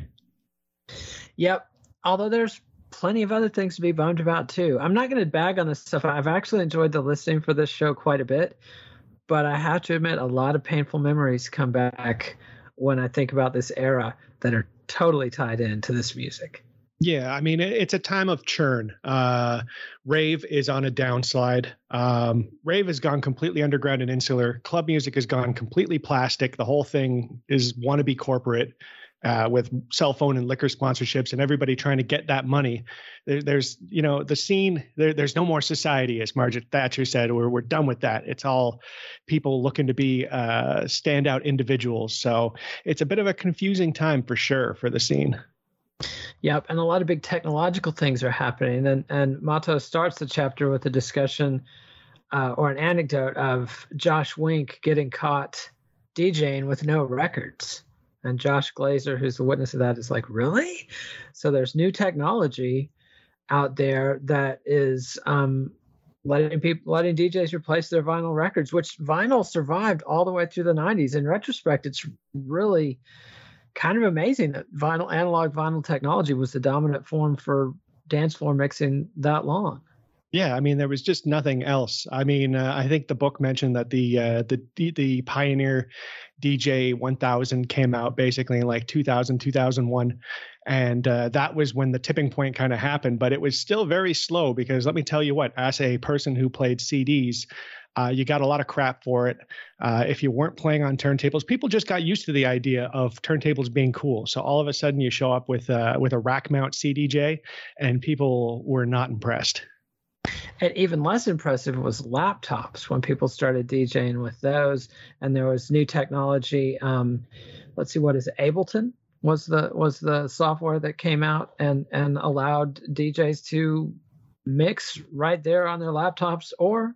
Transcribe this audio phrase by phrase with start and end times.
[1.35, 1.69] Yep.
[2.09, 2.59] Although there's
[2.91, 4.79] plenty of other things to be bummed about too.
[4.81, 6.07] I'm not going to bag on this stuff.
[6.07, 8.59] I've actually enjoyed the listening for this show quite a bit,
[9.27, 12.39] but I have to admit a lot of painful memories come back
[12.77, 16.65] when I think about this era that are totally tied into this music.
[16.99, 18.95] Yeah, I mean it's a time of churn.
[19.05, 19.65] Uh,
[20.07, 21.67] rave is on a downslide.
[21.91, 24.61] Um, rave has gone completely underground and insular.
[24.65, 26.57] Club music has gone completely plastic.
[26.57, 28.73] The whole thing is wannabe corporate
[29.25, 32.85] uh, with cell phone and liquor sponsorships and everybody trying to get that money.
[33.27, 37.33] There, there's, you know, the scene, there, there's no more society, as Margaret Thatcher said,
[37.33, 38.25] we're, we're done with that.
[38.27, 38.81] It's all
[39.27, 42.15] people looking to be uh, standout individuals.
[42.15, 45.41] So it's a bit of a confusing time for sure for the scene.
[46.43, 48.87] Yep, and a lot of big technological things are happening.
[48.87, 51.65] And, and Matos starts the chapter with a discussion
[52.31, 55.69] uh, or an anecdote of Josh Wink getting caught
[56.15, 57.83] DJing with no records
[58.29, 60.89] and Josh Glazer, who's the witness of that, is like, really?
[61.33, 62.91] So there's new technology
[63.51, 65.73] out there that is um,
[66.25, 70.65] letting people, letting DJs replace their vinyl records, which vinyl survived all the way through
[70.65, 71.17] the 90s.
[71.17, 72.99] In retrospect, it's really
[73.75, 77.73] kind of amazing that vinyl, analog vinyl technology was the dominant form for
[78.09, 79.81] dance floor mixing that long.
[80.31, 82.07] Yeah, I mean there was just nothing else.
[82.13, 85.89] I mean, uh, I think the book mentioned that the uh, the the Pioneer
[86.43, 90.19] DJ 1000 came out basically in like 2000 2001
[90.67, 93.85] and uh, that was when the tipping point kind of happened but it was still
[93.85, 97.47] very slow because let me tell you what as a person who played CDs
[97.99, 99.39] uh, you got a lot of crap for it.
[99.81, 103.21] Uh, if you weren't playing on turntables, people just got used to the idea of
[103.23, 104.25] turntables being cool.
[104.27, 107.41] So all of a sudden, you show up with uh, with a rack mount CDJ,
[107.81, 109.63] and people were not impressed.
[110.61, 114.89] And even less impressive was laptops when people started DJing with those,
[115.21, 116.79] and there was new technology.
[116.81, 117.25] Um,
[117.77, 118.35] let's see, what is it?
[118.39, 123.95] Ableton was the was the software that came out and and allowed DJs to
[124.47, 126.95] mix right there on their laptops or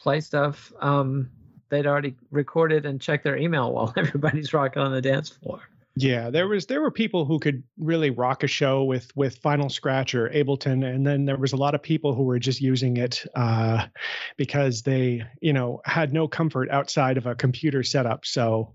[0.00, 1.30] play stuff um,
[1.68, 5.60] they'd already recorded and check their email while everybody's rocking on the dance floor.
[5.96, 9.68] Yeah, there was there were people who could really rock a show with with Final
[9.68, 12.96] Scratch or Ableton, and then there was a lot of people who were just using
[12.96, 13.86] it uh,
[14.36, 18.26] because they you know had no comfort outside of a computer setup.
[18.26, 18.74] So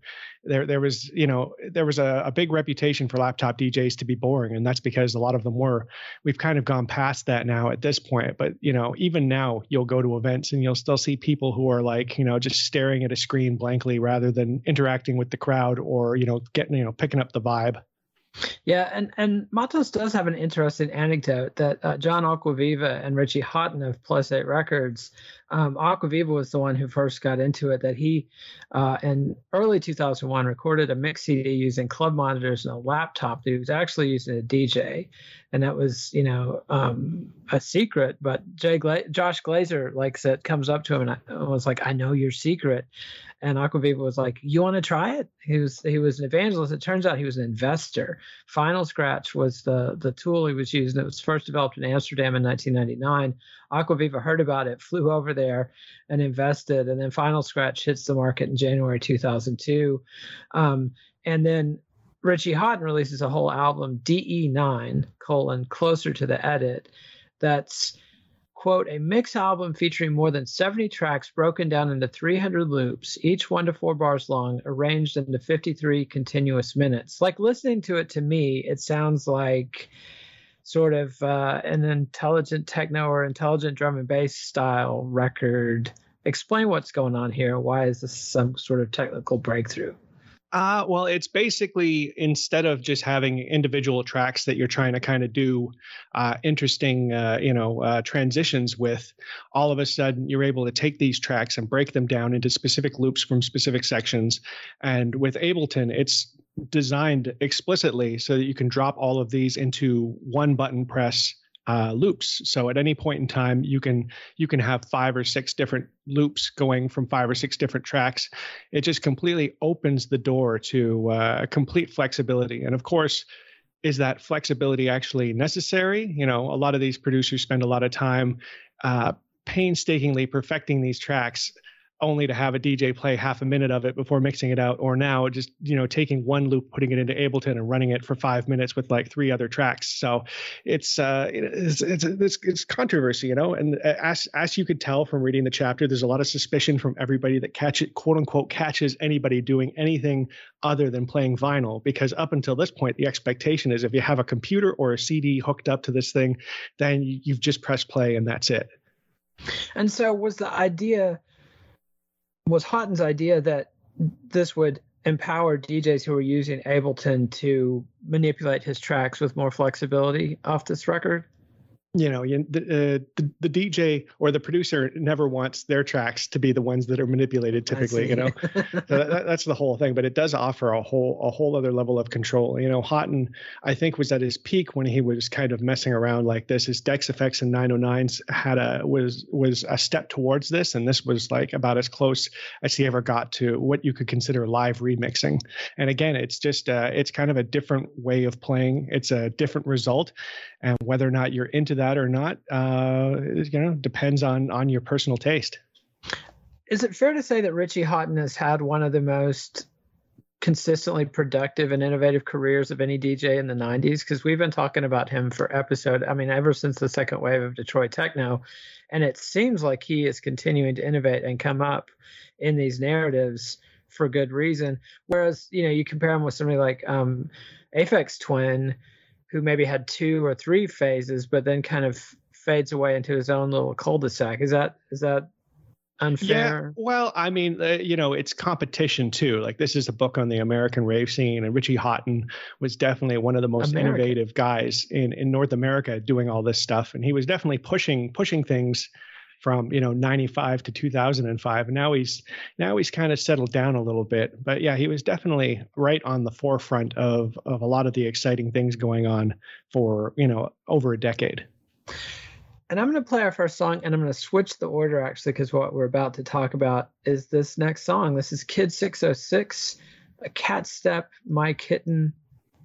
[0.50, 4.06] there there was you know there was a, a big reputation for laptop DJs to
[4.06, 5.88] be boring, and that's because a lot of them were.
[6.26, 9.62] We've kind of gone past that now at this point, but you know even now
[9.70, 12.66] you'll go to events and you'll still see people who are like you know just
[12.66, 16.76] staring at a screen blankly rather than interacting with the crowd or you know getting
[16.76, 17.78] you know picking up the vibe.
[18.66, 23.42] Yeah, and and Matos does have an interesting anecdote that uh, John Acquaviva and Richie
[23.42, 25.12] Hawtin of Plus Eight Records
[25.52, 27.82] um, Acquaviva was the one who first got into it.
[27.82, 28.28] That he,
[28.72, 33.44] uh, in early 2001, recorded a mix CD using club monitors and a laptop.
[33.44, 35.10] That he was actually using a DJ,
[35.52, 38.18] and that was you know um, a secret.
[38.22, 41.86] But Jay Gla- Josh Glazer likes it, comes up to him and I, was like,
[41.86, 42.86] "I know your secret,"
[43.42, 46.74] and Acquaviva was like, "You want to try it?" He was he was an evangelist.
[46.74, 48.20] It turns out he was an investor.
[48.46, 51.02] Final Scratch was the the tool he was using.
[51.02, 53.34] It was first developed in Amsterdam in 1999.
[53.72, 55.72] Acquaviva heard about it, flew over there,
[56.10, 56.88] and invested.
[56.88, 60.02] And then Final Scratch hits the market in January 2002.
[60.54, 60.92] Um,
[61.26, 61.80] and then
[62.22, 66.90] Richie Hawtin releases a whole album, DE9 colon closer to the edit.
[67.40, 67.98] That's
[68.60, 73.50] quote, a mix album featuring more than 70 tracks broken down into 300 loops, each
[73.50, 77.22] one to four bars long, arranged into 53 continuous minutes.
[77.22, 79.90] Like listening to it to me, it sounds like
[80.64, 85.92] sort of uh, an intelligent techno or intelligent drum and bass style record.
[86.26, 87.60] Explain what's going on here.
[87.60, 89.96] Why is this some sort of technical breakthrough?
[90.52, 95.24] Uh, well, it's basically instead of just having individual tracks that you're trying to kind
[95.24, 95.72] of do
[96.16, 99.14] uh, interesting, uh, you know, uh, transitions with,
[99.54, 102.50] all of a sudden you're able to take these tracks and break them down into
[102.50, 104.42] specific loops from specific sections.
[104.82, 106.28] And with Ableton, it's
[106.70, 111.34] designed explicitly so that you can drop all of these into one button press
[111.68, 112.42] uh, loops.
[112.46, 115.88] So at any point in time, you can you can have five or six different
[116.08, 118.30] loops going from five or six different tracks.
[118.72, 122.64] It just completely opens the door to uh, complete flexibility.
[122.64, 123.26] And of course,
[123.84, 126.12] is that flexibility actually necessary?
[126.18, 128.40] You know, a lot of these producers spend a lot of time
[128.84, 129.14] uh,
[129.46, 131.52] painstakingly perfecting these tracks
[132.02, 134.78] only to have a DJ play half a minute of it before mixing it out,
[134.80, 138.06] or now just you know taking one loop, putting it into Ableton, and running it
[138.06, 140.00] for five minutes with like three other tracks.
[140.00, 140.26] So
[140.66, 143.54] it's uh, it's, it's it's it's, controversy, you know.
[143.54, 146.80] And as as you could tell from reading the chapter, there's a lot of suspicion
[146.80, 150.30] from everybody that catch it, quote unquote, catches anybody doing anything
[150.64, 154.20] other than playing vinyl, because up until this point, the expectation is if you have
[154.20, 156.38] a computer or a CD hooked up to this thing,
[156.78, 158.70] then you've just pressed play and that's it.
[159.76, 161.20] And so was the idea
[162.50, 163.72] was Hawtin's idea that
[164.30, 170.38] this would empower DJs who were using Ableton to manipulate his tracks with more flexibility
[170.44, 171.26] off this record?
[171.96, 176.28] You know you, the, uh, the, the dj or the producer never wants their tracks
[176.28, 178.30] to be the ones that are manipulated typically you know?
[178.88, 181.72] So that, that's the whole thing but it does offer a whole a whole other
[181.72, 182.60] level of control.
[182.60, 183.30] You know Hawtin
[183.64, 186.68] i think was at his peak when he was kind of messing around like this.
[186.68, 191.04] His Decks EFX and 909s had a was was a step towards this and this
[191.04, 192.30] was like about as close
[192.62, 195.40] as he ever got to what you could consider live remixing.
[195.76, 198.90] And again it's just uh, it's kind of a different way of playing.
[198.92, 200.12] It's a different result
[200.62, 204.70] and whether or not you're into that or not, uh, you know, depends on on
[204.70, 205.60] your personal taste.
[206.70, 209.66] Is it fair to say that Richie Hawtin has had one of the most
[210.40, 214.00] consistently productive and innovative careers of any DJ in the 90s?
[214.00, 217.42] Because we've been talking about him for episode, I mean, ever since the second wave
[217.42, 218.44] of Detroit techno,
[218.92, 221.90] and it seems like he is continuing to innovate and come up
[222.38, 224.80] in these narratives for good reason.
[225.08, 227.30] Whereas, you know, you compare him with somebody like um,
[227.76, 228.76] Aphex Twin
[229.32, 232.02] who maybe had two or three phases, but then kind of
[232.34, 234.42] fades away into his own little cul-de-sac.
[234.42, 235.30] Is that is that
[236.00, 236.74] unfair?
[236.76, 239.40] Yeah, well, I mean, uh, you know, it's competition too.
[239.40, 242.30] Like this is a book on the American rave scene, and Richie Hawtin
[242.60, 244.02] was definitely one of the most American.
[244.02, 248.12] innovative guys in in North America doing all this stuff, and he was definitely pushing
[248.14, 248.90] pushing things
[249.40, 252.24] from you know 95 to 2005 and now he's
[252.58, 256.02] now he's kind of settled down a little bit but yeah he was definitely right
[256.04, 259.34] on the forefront of of a lot of the exciting things going on
[259.72, 261.48] for you know over a decade
[262.70, 265.02] and I'm going to play our first song, and I'm going to switch the order
[265.02, 268.16] actually, because what we're about to talk about is this next song.
[268.16, 269.78] This is Kid 606,
[270.24, 272.14] a cat step, my kitten,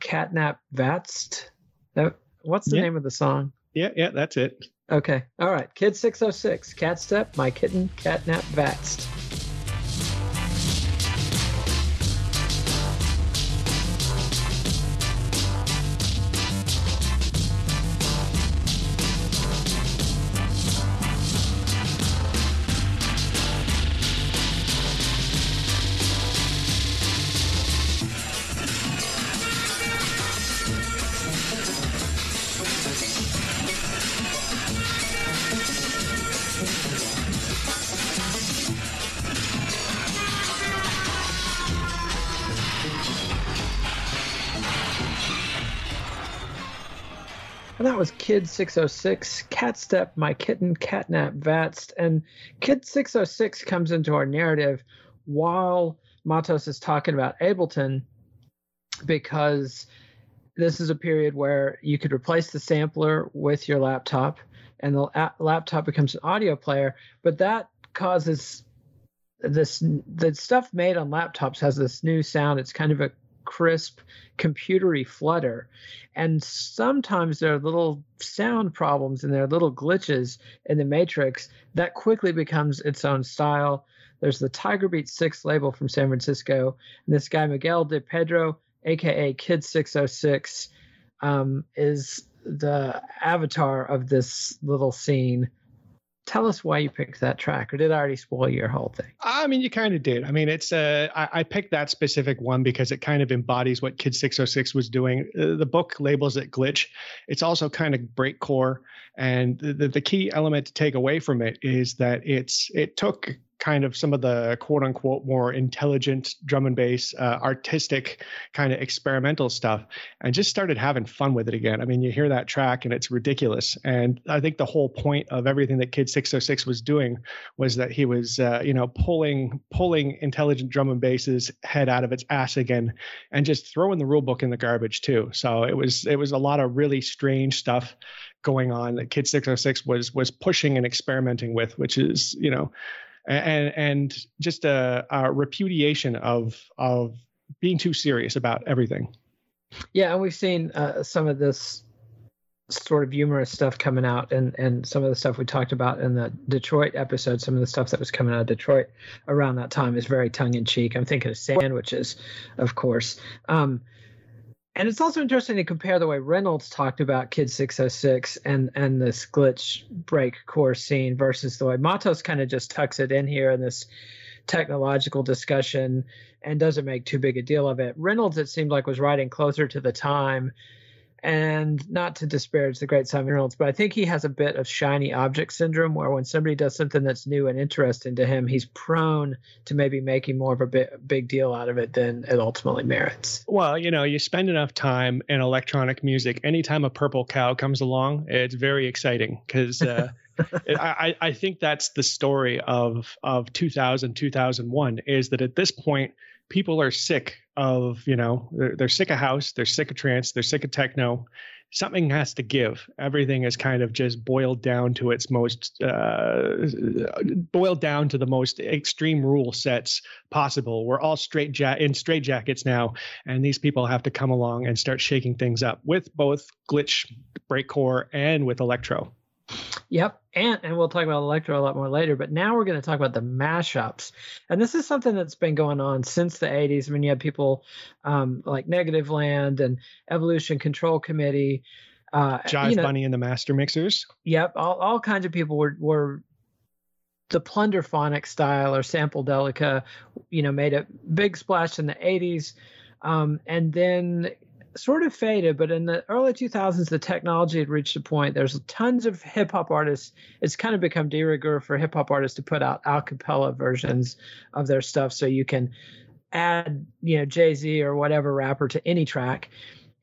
[0.01, 1.49] catnap vatst.
[2.43, 2.83] what's the yeah.
[2.83, 3.53] name of the song?
[3.73, 4.67] Yeah, yeah, that's it.
[4.91, 5.25] Okay.
[5.39, 5.75] All right.
[5.75, 9.24] Kid 606, Cat Step, My Kitten, Catnap Vatst.
[48.35, 51.93] Kid 606, Catstep, My Kitten, Catnap, Vatst.
[51.97, 52.21] And
[52.59, 54.83] Kid 606 comes into our narrative
[55.25, 58.03] while Matos is talking about Ableton
[59.07, 59.87] because
[60.57, 64.41] this is a period where you could replace the sampler with your laptop
[64.81, 68.65] and the laptop becomes an audio player, but that causes
[69.39, 69.81] this
[70.13, 72.59] the stuff made on laptops has this new sound.
[72.59, 73.13] It's kind of a
[73.55, 74.01] crisp
[74.37, 75.69] computery flutter.
[76.17, 81.49] And sometimes there are little sound problems and there are little glitches in the matrix
[81.77, 83.87] that quickly becomes its own style.
[84.19, 89.63] There's the Tigerbeat6 label from san francisco and this guy miguel de pedro aka kid
[89.63, 90.69] 606
[91.21, 95.49] um, is the avatar of this little scene
[96.27, 99.11] tell us why you picked that track or did i already spoil your whole thing?
[99.21, 100.25] I mean you kind of did.
[100.25, 103.83] I mean it's uh I, I, picked that specific one because it kind of embodies
[103.83, 105.29] what kid 606 was doing.
[105.39, 106.87] Uh, the book labels it glitch.
[107.29, 108.79] It's also kind of breakcore
[109.17, 113.37] and the, the key element to take away from it is that it's it took
[113.59, 118.73] kind of some of the quote unquote more intelligent drum and bass, uh, artistic kind
[118.73, 119.85] of experimental stuff,
[120.21, 121.81] and just started having fun with it again.
[121.81, 123.77] I mean, you hear that track and it's ridiculous.
[123.85, 127.19] And I think the whole point of everything that Kid 606 was doing
[127.57, 132.05] was that he was, uh, you know, pulling pulling intelligent drum and bass's head out
[132.05, 132.93] of its ass again,
[133.31, 135.31] and just throwing the rule book in the garbage too.
[135.33, 137.95] So it was it was a lot of really strange stuff
[138.43, 142.71] going on that Kid 606 was was pushing and experimenting with, which is you know
[143.27, 147.15] and and just a, a repudiation of of
[147.61, 149.15] being too serious about everything.
[149.93, 151.85] Yeah, and we've seen uh, some of this
[152.71, 156.01] sort of humorous stuff coming out and and some of the stuff we talked about
[156.01, 158.87] in the Detroit episode some of the stuff that was coming out of Detroit
[159.29, 162.17] around that time is very tongue in cheek I'm thinking of sandwiches
[162.57, 163.83] of course um,
[164.77, 169.01] and it's also interesting to compare the way Reynolds talked about Kid 606 and and
[169.01, 173.27] this glitch break core scene versus the way Matos kind of just tucks it in
[173.27, 173.87] here in this
[174.47, 176.05] technological discussion
[176.43, 177.95] and doesn't make too big a deal of it.
[177.97, 180.53] Reynolds, it seemed like, was writing closer to the time
[181.25, 184.57] and not to disparage the great Simon Reynolds, but I think he has a bit
[184.57, 188.47] of shiny object syndrome where when somebody does something that's new and interesting to him,
[188.47, 192.39] he's prone to maybe making more of a big deal out of it than it
[192.39, 193.43] ultimately merits.
[193.49, 196.41] Well, you know, you spend enough time in electronic music.
[196.45, 199.81] Anytime a purple cow comes along, it's very exciting because.
[199.83, 200.09] Uh,
[200.69, 206.15] I, I think that's the story of of 2000 2001 is that at this point
[206.49, 210.33] people are sick of you know they're, they're sick of house they're sick of trance
[210.33, 211.27] they're sick of techno.
[211.71, 212.89] Something has to give.
[213.01, 216.69] Everything is kind of just boiled down to its most uh,
[217.51, 220.87] boiled down to the most extreme rule sets possible.
[220.87, 222.95] We're all straight ja- in straight jackets now
[223.27, 227.13] and these people have to come along and start shaking things up with both glitch
[227.51, 229.13] breakcore and with electro
[229.89, 232.17] Yep, and and we'll talk about electro a lot more later.
[232.17, 234.13] But now we're going to talk about the mashups,
[234.49, 236.89] and this is something that's been going on since the '80s.
[236.89, 237.65] I mean, you had people
[238.03, 239.79] um, like Negativland and
[240.11, 241.63] Evolution Control Committee,
[242.13, 244.07] uh, Jive you know, Bunny and the Master Mixers.
[244.25, 246.23] Yep, all all kinds of people were were
[247.31, 249.83] the plunderphonic style or sample-delica,
[250.31, 252.55] you know, made a big splash in the '80s.
[253.03, 254.31] Um, and then
[254.77, 258.35] sort of faded, but in the early 2000s, the technology had reached a point.
[258.35, 260.13] There's tons of hip hop artists.
[260.41, 263.53] It's kind of become de rigueur for hip hop artists to put out a cappella
[263.53, 264.17] versions
[264.53, 265.71] of their stuff, so you can
[266.33, 269.51] add, you know, Jay Z or whatever rapper to any track.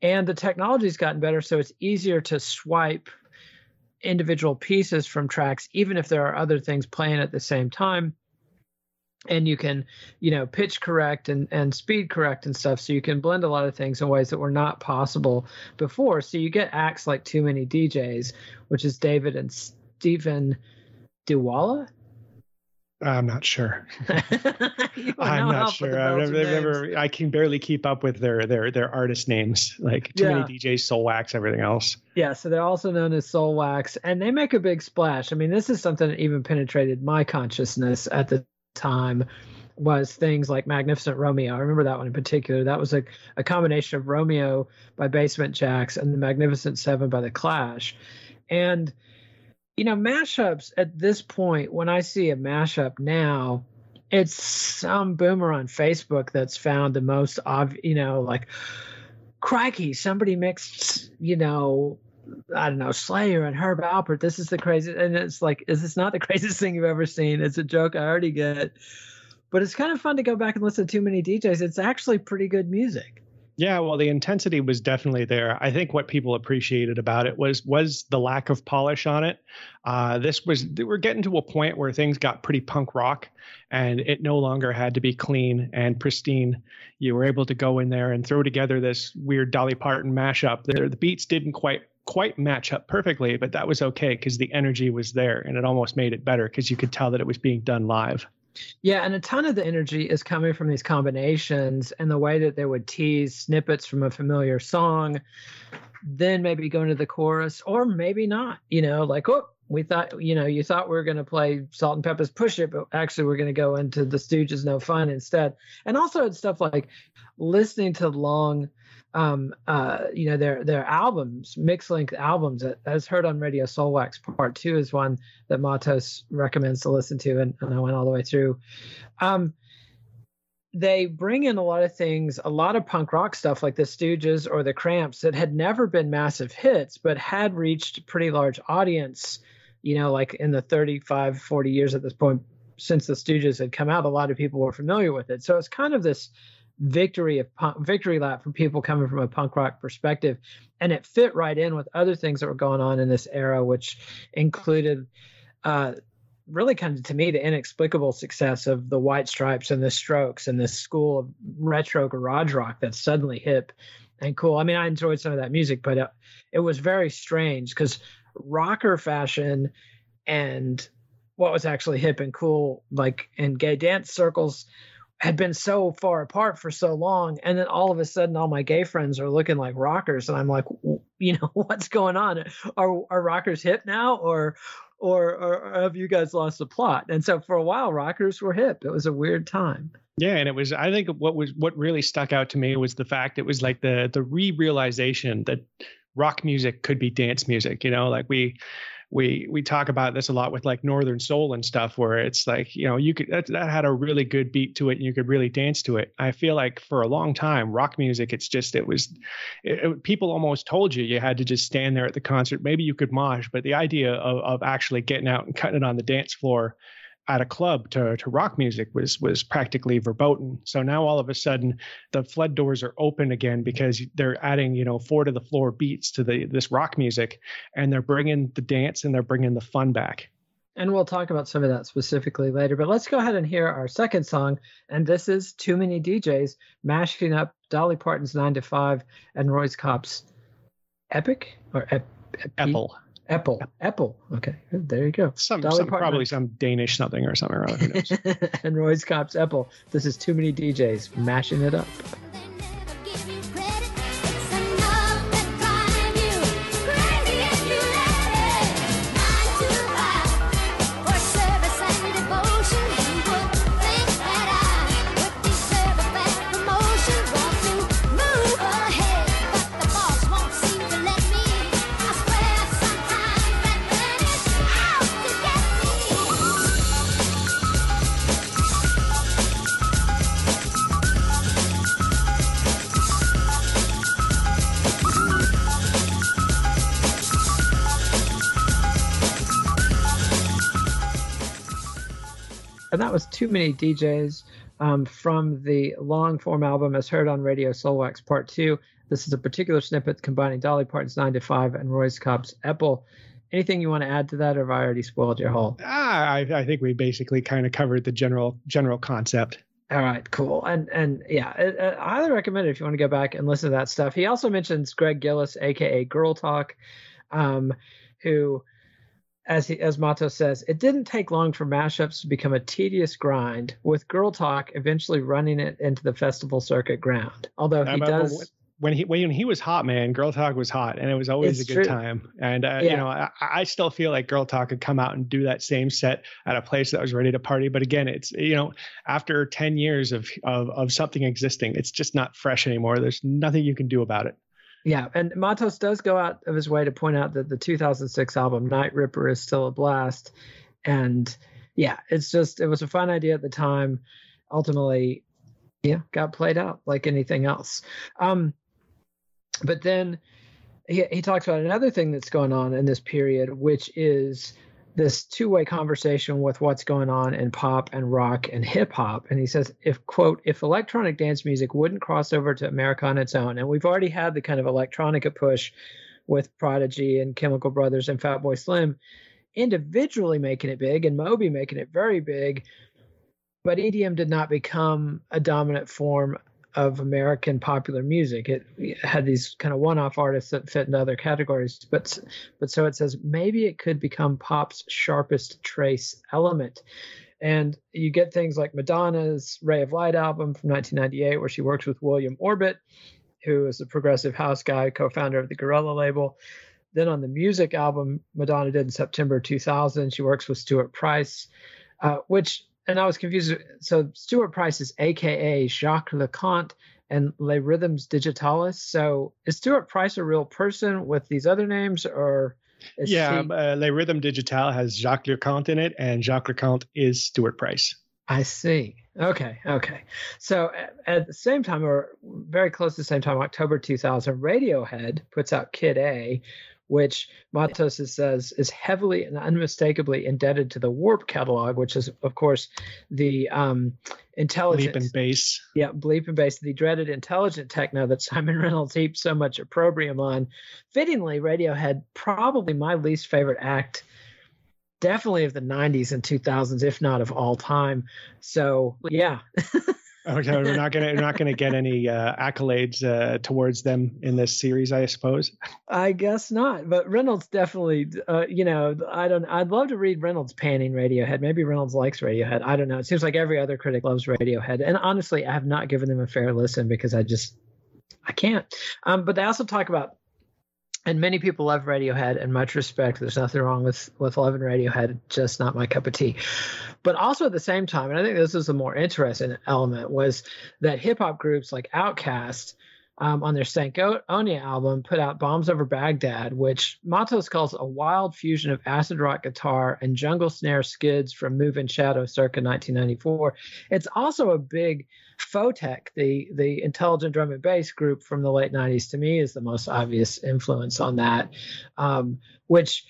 [0.00, 3.08] And the technology's gotten better, so it's easier to swipe
[4.02, 8.14] individual pieces from tracks, even if there are other things playing at the same time
[9.28, 9.84] and you can
[10.20, 13.48] you know pitch correct and and speed correct and stuff so you can blend a
[13.48, 17.24] lot of things in ways that were not possible before so you get acts like
[17.24, 18.32] too many djs
[18.68, 20.56] which is david and stephen
[21.26, 21.88] Dewaele.
[23.00, 23.88] I'm not sure.
[25.18, 25.98] I'm not sure.
[25.98, 29.74] I've never, never, I can barely keep up with their their their artist names.
[29.80, 30.38] Like too yeah.
[30.38, 31.96] many DJs, Soulwax, everything else.
[32.14, 35.32] Yeah, so they're also known as Soulwax, and they make a big splash.
[35.32, 39.24] I mean, this is something that even penetrated my consciousness at the time
[39.76, 41.54] was things like Magnificent Romeo.
[41.54, 42.64] I remember that one in particular.
[42.64, 43.04] That was a,
[43.36, 47.96] a combination of Romeo by Basement Jaxx and the Magnificent Seven by The Clash.
[48.50, 48.92] And,
[49.76, 53.64] you know, mashups at this point, when I see a mashup now,
[54.10, 58.48] it's some boomer on Facebook that's found the most obvious, you know, like,
[59.40, 61.98] crikey, somebody mixed, you know,
[62.54, 64.20] I don't know, Slayer and Herb Alpert.
[64.20, 64.98] This is the craziest.
[64.98, 67.40] And it's like, is this not the craziest thing you've ever seen?
[67.40, 68.72] It's a joke I already get.
[69.50, 71.60] But it's kind of fun to go back and listen to too many DJs.
[71.60, 73.22] It's actually pretty good music.
[73.56, 75.62] Yeah, well, the intensity was definitely there.
[75.62, 79.40] I think what people appreciated about it was was the lack of polish on it.
[79.84, 83.28] Uh, this was we're getting to a point where things got pretty punk rock,
[83.70, 86.62] and it no longer had to be clean and pristine.
[86.98, 90.64] You were able to go in there and throw together this weird Dolly Parton mashup.
[90.64, 94.52] There, the beats didn't quite quite match up perfectly, but that was okay because the
[94.52, 97.26] energy was there, and it almost made it better because you could tell that it
[97.26, 98.26] was being done live.
[98.82, 102.38] Yeah, and a ton of the energy is coming from these combinations and the way
[102.40, 105.20] that they would tease snippets from a familiar song,
[106.02, 108.58] then maybe go into the chorus, or maybe not.
[108.68, 111.62] You know, like, oh, we thought, you know, you thought we were going to play
[111.70, 115.54] Salt-N-Pepa's Push It, but actually we're going to go into the Stooges No Fun instead.
[115.86, 116.88] And also it's stuff like
[117.38, 118.68] listening to long
[119.14, 124.22] um, uh, you know, their their albums, mixed length albums, as heard on Radio Soulwax
[124.36, 128.04] Part Two is one that Matos recommends to listen to, and, and I went all
[128.04, 128.58] the way through.
[129.20, 129.54] Um,
[130.74, 133.82] they bring in a lot of things, a lot of punk rock stuff like the
[133.82, 138.58] Stooges or the Cramps that had never been massive hits, but had reached pretty large
[138.66, 139.40] audience,
[139.82, 142.42] you know, like in the 35, 40 years at this point
[142.78, 145.42] since the Stooges had come out, a lot of people were familiar with it.
[145.42, 146.30] So it's kind of this
[146.78, 150.38] victory of punk, victory lap for people coming from a punk rock perspective,
[150.80, 153.64] and it fit right in with other things that were going on in this era,
[153.64, 153.98] which
[154.32, 155.06] included.
[155.64, 155.92] Uh,
[156.48, 160.48] really kind of to me the inexplicable success of the white stripes and the strokes
[160.48, 163.70] and this school of retro garage rock that's suddenly hip
[164.20, 166.08] and cool i mean i enjoyed some of that music but it,
[166.50, 168.00] it was very strange because
[168.34, 169.70] rocker fashion
[170.26, 170.88] and
[171.36, 174.66] what was actually hip and cool like in gay dance circles
[175.22, 178.48] had been so far apart for so long and then all of a sudden all
[178.48, 180.64] my gay friends are looking like rockers and i'm like
[181.20, 182.44] you know what's going on
[182.76, 184.56] are are rockers hip now or
[184.98, 188.52] or, or have you guys lost the plot and so for a while rockers were
[188.52, 190.74] hip it was a weird time yeah, and it was.
[190.74, 193.62] I think what was what really stuck out to me was the fact it was
[193.62, 195.64] like the the re-realization that
[196.14, 197.82] rock music could be dance music.
[197.82, 198.58] You know, like we
[199.12, 202.46] we we talk about this a lot with like northern soul and stuff where it's
[202.46, 205.02] like you know you could that, that had a really good beat to it and
[205.02, 206.14] you could really dance to it.
[206.18, 209.14] I feel like for a long time rock music it's just it was
[209.62, 212.62] it, it, people almost told you you had to just stand there at the concert.
[212.62, 215.84] Maybe you could mosh but the idea of, of actually getting out and cutting it
[215.84, 216.76] on the dance floor
[217.28, 220.58] at a club to, to rock music was was practically verboten.
[220.64, 221.78] So now all of a sudden
[222.10, 225.70] the flood doors are open again because they're adding you know four to the floor
[225.70, 227.40] beats to the this rock music,
[227.76, 230.30] and they're bringing the dance and they're bringing the fun back.
[230.74, 232.76] And we'll talk about some of that specifically later.
[232.76, 234.58] But let's go ahead and hear our second song,
[234.88, 239.04] and this is "Too Many DJs" mashing up Dolly Parton's Nine to Five
[239.34, 240.24] and Röyksopp's
[241.10, 242.06] "Epic" or ep-
[242.58, 242.96] Apple.
[243.32, 243.62] Apple.
[243.80, 244.16] Apple.
[244.34, 245.32] Okay, there you go.
[245.36, 247.76] Some, some probably some Danish something or something or other.
[247.78, 248.10] Who knows?
[248.10, 249.70] and Röyksopp's Apple.
[249.90, 251.86] This is too many DJs mashing it up.
[293.42, 294.44] Too Many DJs
[294.78, 298.78] um, from the long form album as heard on Radio Soulwax Part 2.
[299.08, 303.04] This is a particular snippet combining Dolly Parton's 9 to 5 and Röyksopp's Apple.
[303.50, 305.76] Anything you want to add to that, or have I already spoiled your whole?
[305.84, 309.58] Ah, I, I think we basically kind of covered the general general concept.
[309.90, 310.64] All right, cool.
[310.64, 313.48] And and yeah, I, I highly recommend it if you want to go back and
[313.48, 314.14] listen to that stuff.
[314.14, 316.76] He also mentions Greg Gillis, aka Girl Talk,
[317.32, 317.74] um,
[318.20, 318.62] who
[319.46, 323.16] as he, as Matos says, it didn't take long for mashups to become a tedious
[323.16, 327.48] grind, with Girl Talk eventually running it into the festival circuit ground.
[327.58, 328.50] Although he does.
[328.78, 331.60] When he when he was hot, man, Girl Talk was hot, and it was always
[331.60, 331.84] a good true.
[331.84, 332.32] time.
[332.40, 332.90] And uh, yeah.
[332.90, 335.62] you know, I, I, still feel like Girl Talk could come out and do that
[335.62, 337.68] same set at a place that was ready to party.
[337.68, 338.72] But again, it's you know,
[339.06, 342.98] after ten years of of of something existing, it's just not fresh anymore.
[342.98, 344.36] There's nothing you can do about it.
[344.84, 348.36] Yeah, and Matos does go out of his way to point out that the 2006
[348.36, 350.32] album Night Ripper is still a blast,
[350.84, 351.34] and
[351.76, 354.00] yeah, it's just it was a fun idea at the time.
[354.50, 355.22] Ultimately,
[355.82, 357.82] yeah, got played out like anything else.
[358.18, 358.54] Um,
[359.62, 360.18] but then
[360.88, 364.54] he he talks about another thing that's going on in this period, which is
[364.94, 369.38] this two-way conversation with what's going on in pop and rock and hip hop and
[369.40, 373.34] he says if quote if electronic dance music wouldn't cross over to america on its
[373.34, 375.72] own and we've already had the kind of electronica push
[376.26, 378.98] with prodigy and chemical brothers and fatboy slim
[379.54, 382.64] individually making it big and moby making it very big
[383.64, 386.36] but edm did not become a dominant form
[386.74, 388.48] of American popular music.
[388.48, 388.66] It,
[389.02, 392.18] had these kind of one-off artists that fit into other categories, but
[392.58, 396.82] but so it says maybe it could become pop's sharpest trace element.
[397.40, 401.86] And you get things like Madonna's Ray of Light album from 1998, where she works
[401.86, 402.76] with William Orbit,
[403.44, 406.38] who is a progressive house guy, co-founder of the Guerilla label.
[406.94, 411.48] Then on the music album Madonna did in September 2000, she works with Stuart Price,
[412.00, 413.54] uh, which and I was confused.
[413.80, 416.74] So Stuart Price is AKA Jacques Lu Cont
[417.10, 418.80] and Les Rythmes Digitales.
[418.82, 422.56] So is Stuart Price a real person with these other names, or
[422.98, 423.50] yeah, he...
[423.50, 427.24] uh, Les Rhythms Digital has Jacques Lu Cont in it, and Jacques Lu Cont is
[427.24, 427.94] Stuart Price.
[428.28, 428.96] I see.
[429.20, 430.02] Okay, okay.
[430.38, 434.40] So at, at the same time, or very close to the same time, October 2000,
[434.40, 436.40] Radiohead puts out Kid A,
[436.92, 442.34] which Matos says is heavily and unmistakably indebted to the Warp catalog, which is, of
[442.34, 442.68] course,
[443.10, 443.94] the um,
[444.34, 445.58] intelligent bleep and bass.
[445.74, 450.20] Yeah, bleep and bass, the dreaded intelligent techno that Simon Reynolds heaped so much opprobrium
[450.20, 450.48] on.
[450.90, 454.04] Fittingly, Radiohead probably my least favorite act
[455.00, 458.04] definitely of the 90s and 2000s if not of all time
[458.38, 459.40] so yeah
[460.24, 464.36] Okay, we're not gonna we're not gonna get any uh, accolades uh, towards them in
[464.36, 465.50] this series, I suppose.
[465.88, 468.06] I guess not, but Reynolds definitely.
[468.28, 469.44] Uh, you know, I don't.
[469.44, 471.40] I'd love to read Reynolds panning Radiohead.
[471.40, 472.62] Maybe Reynolds likes Radiohead.
[472.62, 472.98] I don't know.
[472.98, 476.20] It seems like every other critic loves Radiohead, and honestly, I have not given them
[476.20, 477.56] a fair listen because I just
[478.26, 478.64] I can't.
[479.02, 480.16] Um, but they also talk about
[481.04, 483.18] and many people love Radiohead and much respect.
[483.18, 486.36] There's nothing wrong with with loving Radiohead, just not my cup of tea.
[487.02, 490.10] But also at the same time, and I think this is a more interesting element,
[490.10, 490.44] was
[490.80, 492.74] that hip hop groups like Outkast
[493.18, 498.34] um, on their Stankonia album put out Bombs Over Baghdad, which Matos calls a wild
[498.34, 503.54] fusion of acid rock guitar and jungle snare skids from Moving Shadow circa 1994.
[503.90, 505.06] It's also a big
[505.38, 509.52] Photek, the the intelligent drum and bass group from the late 90s, to me is
[509.52, 511.50] the most obvious influence on that,
[511.96, 513.04] um, which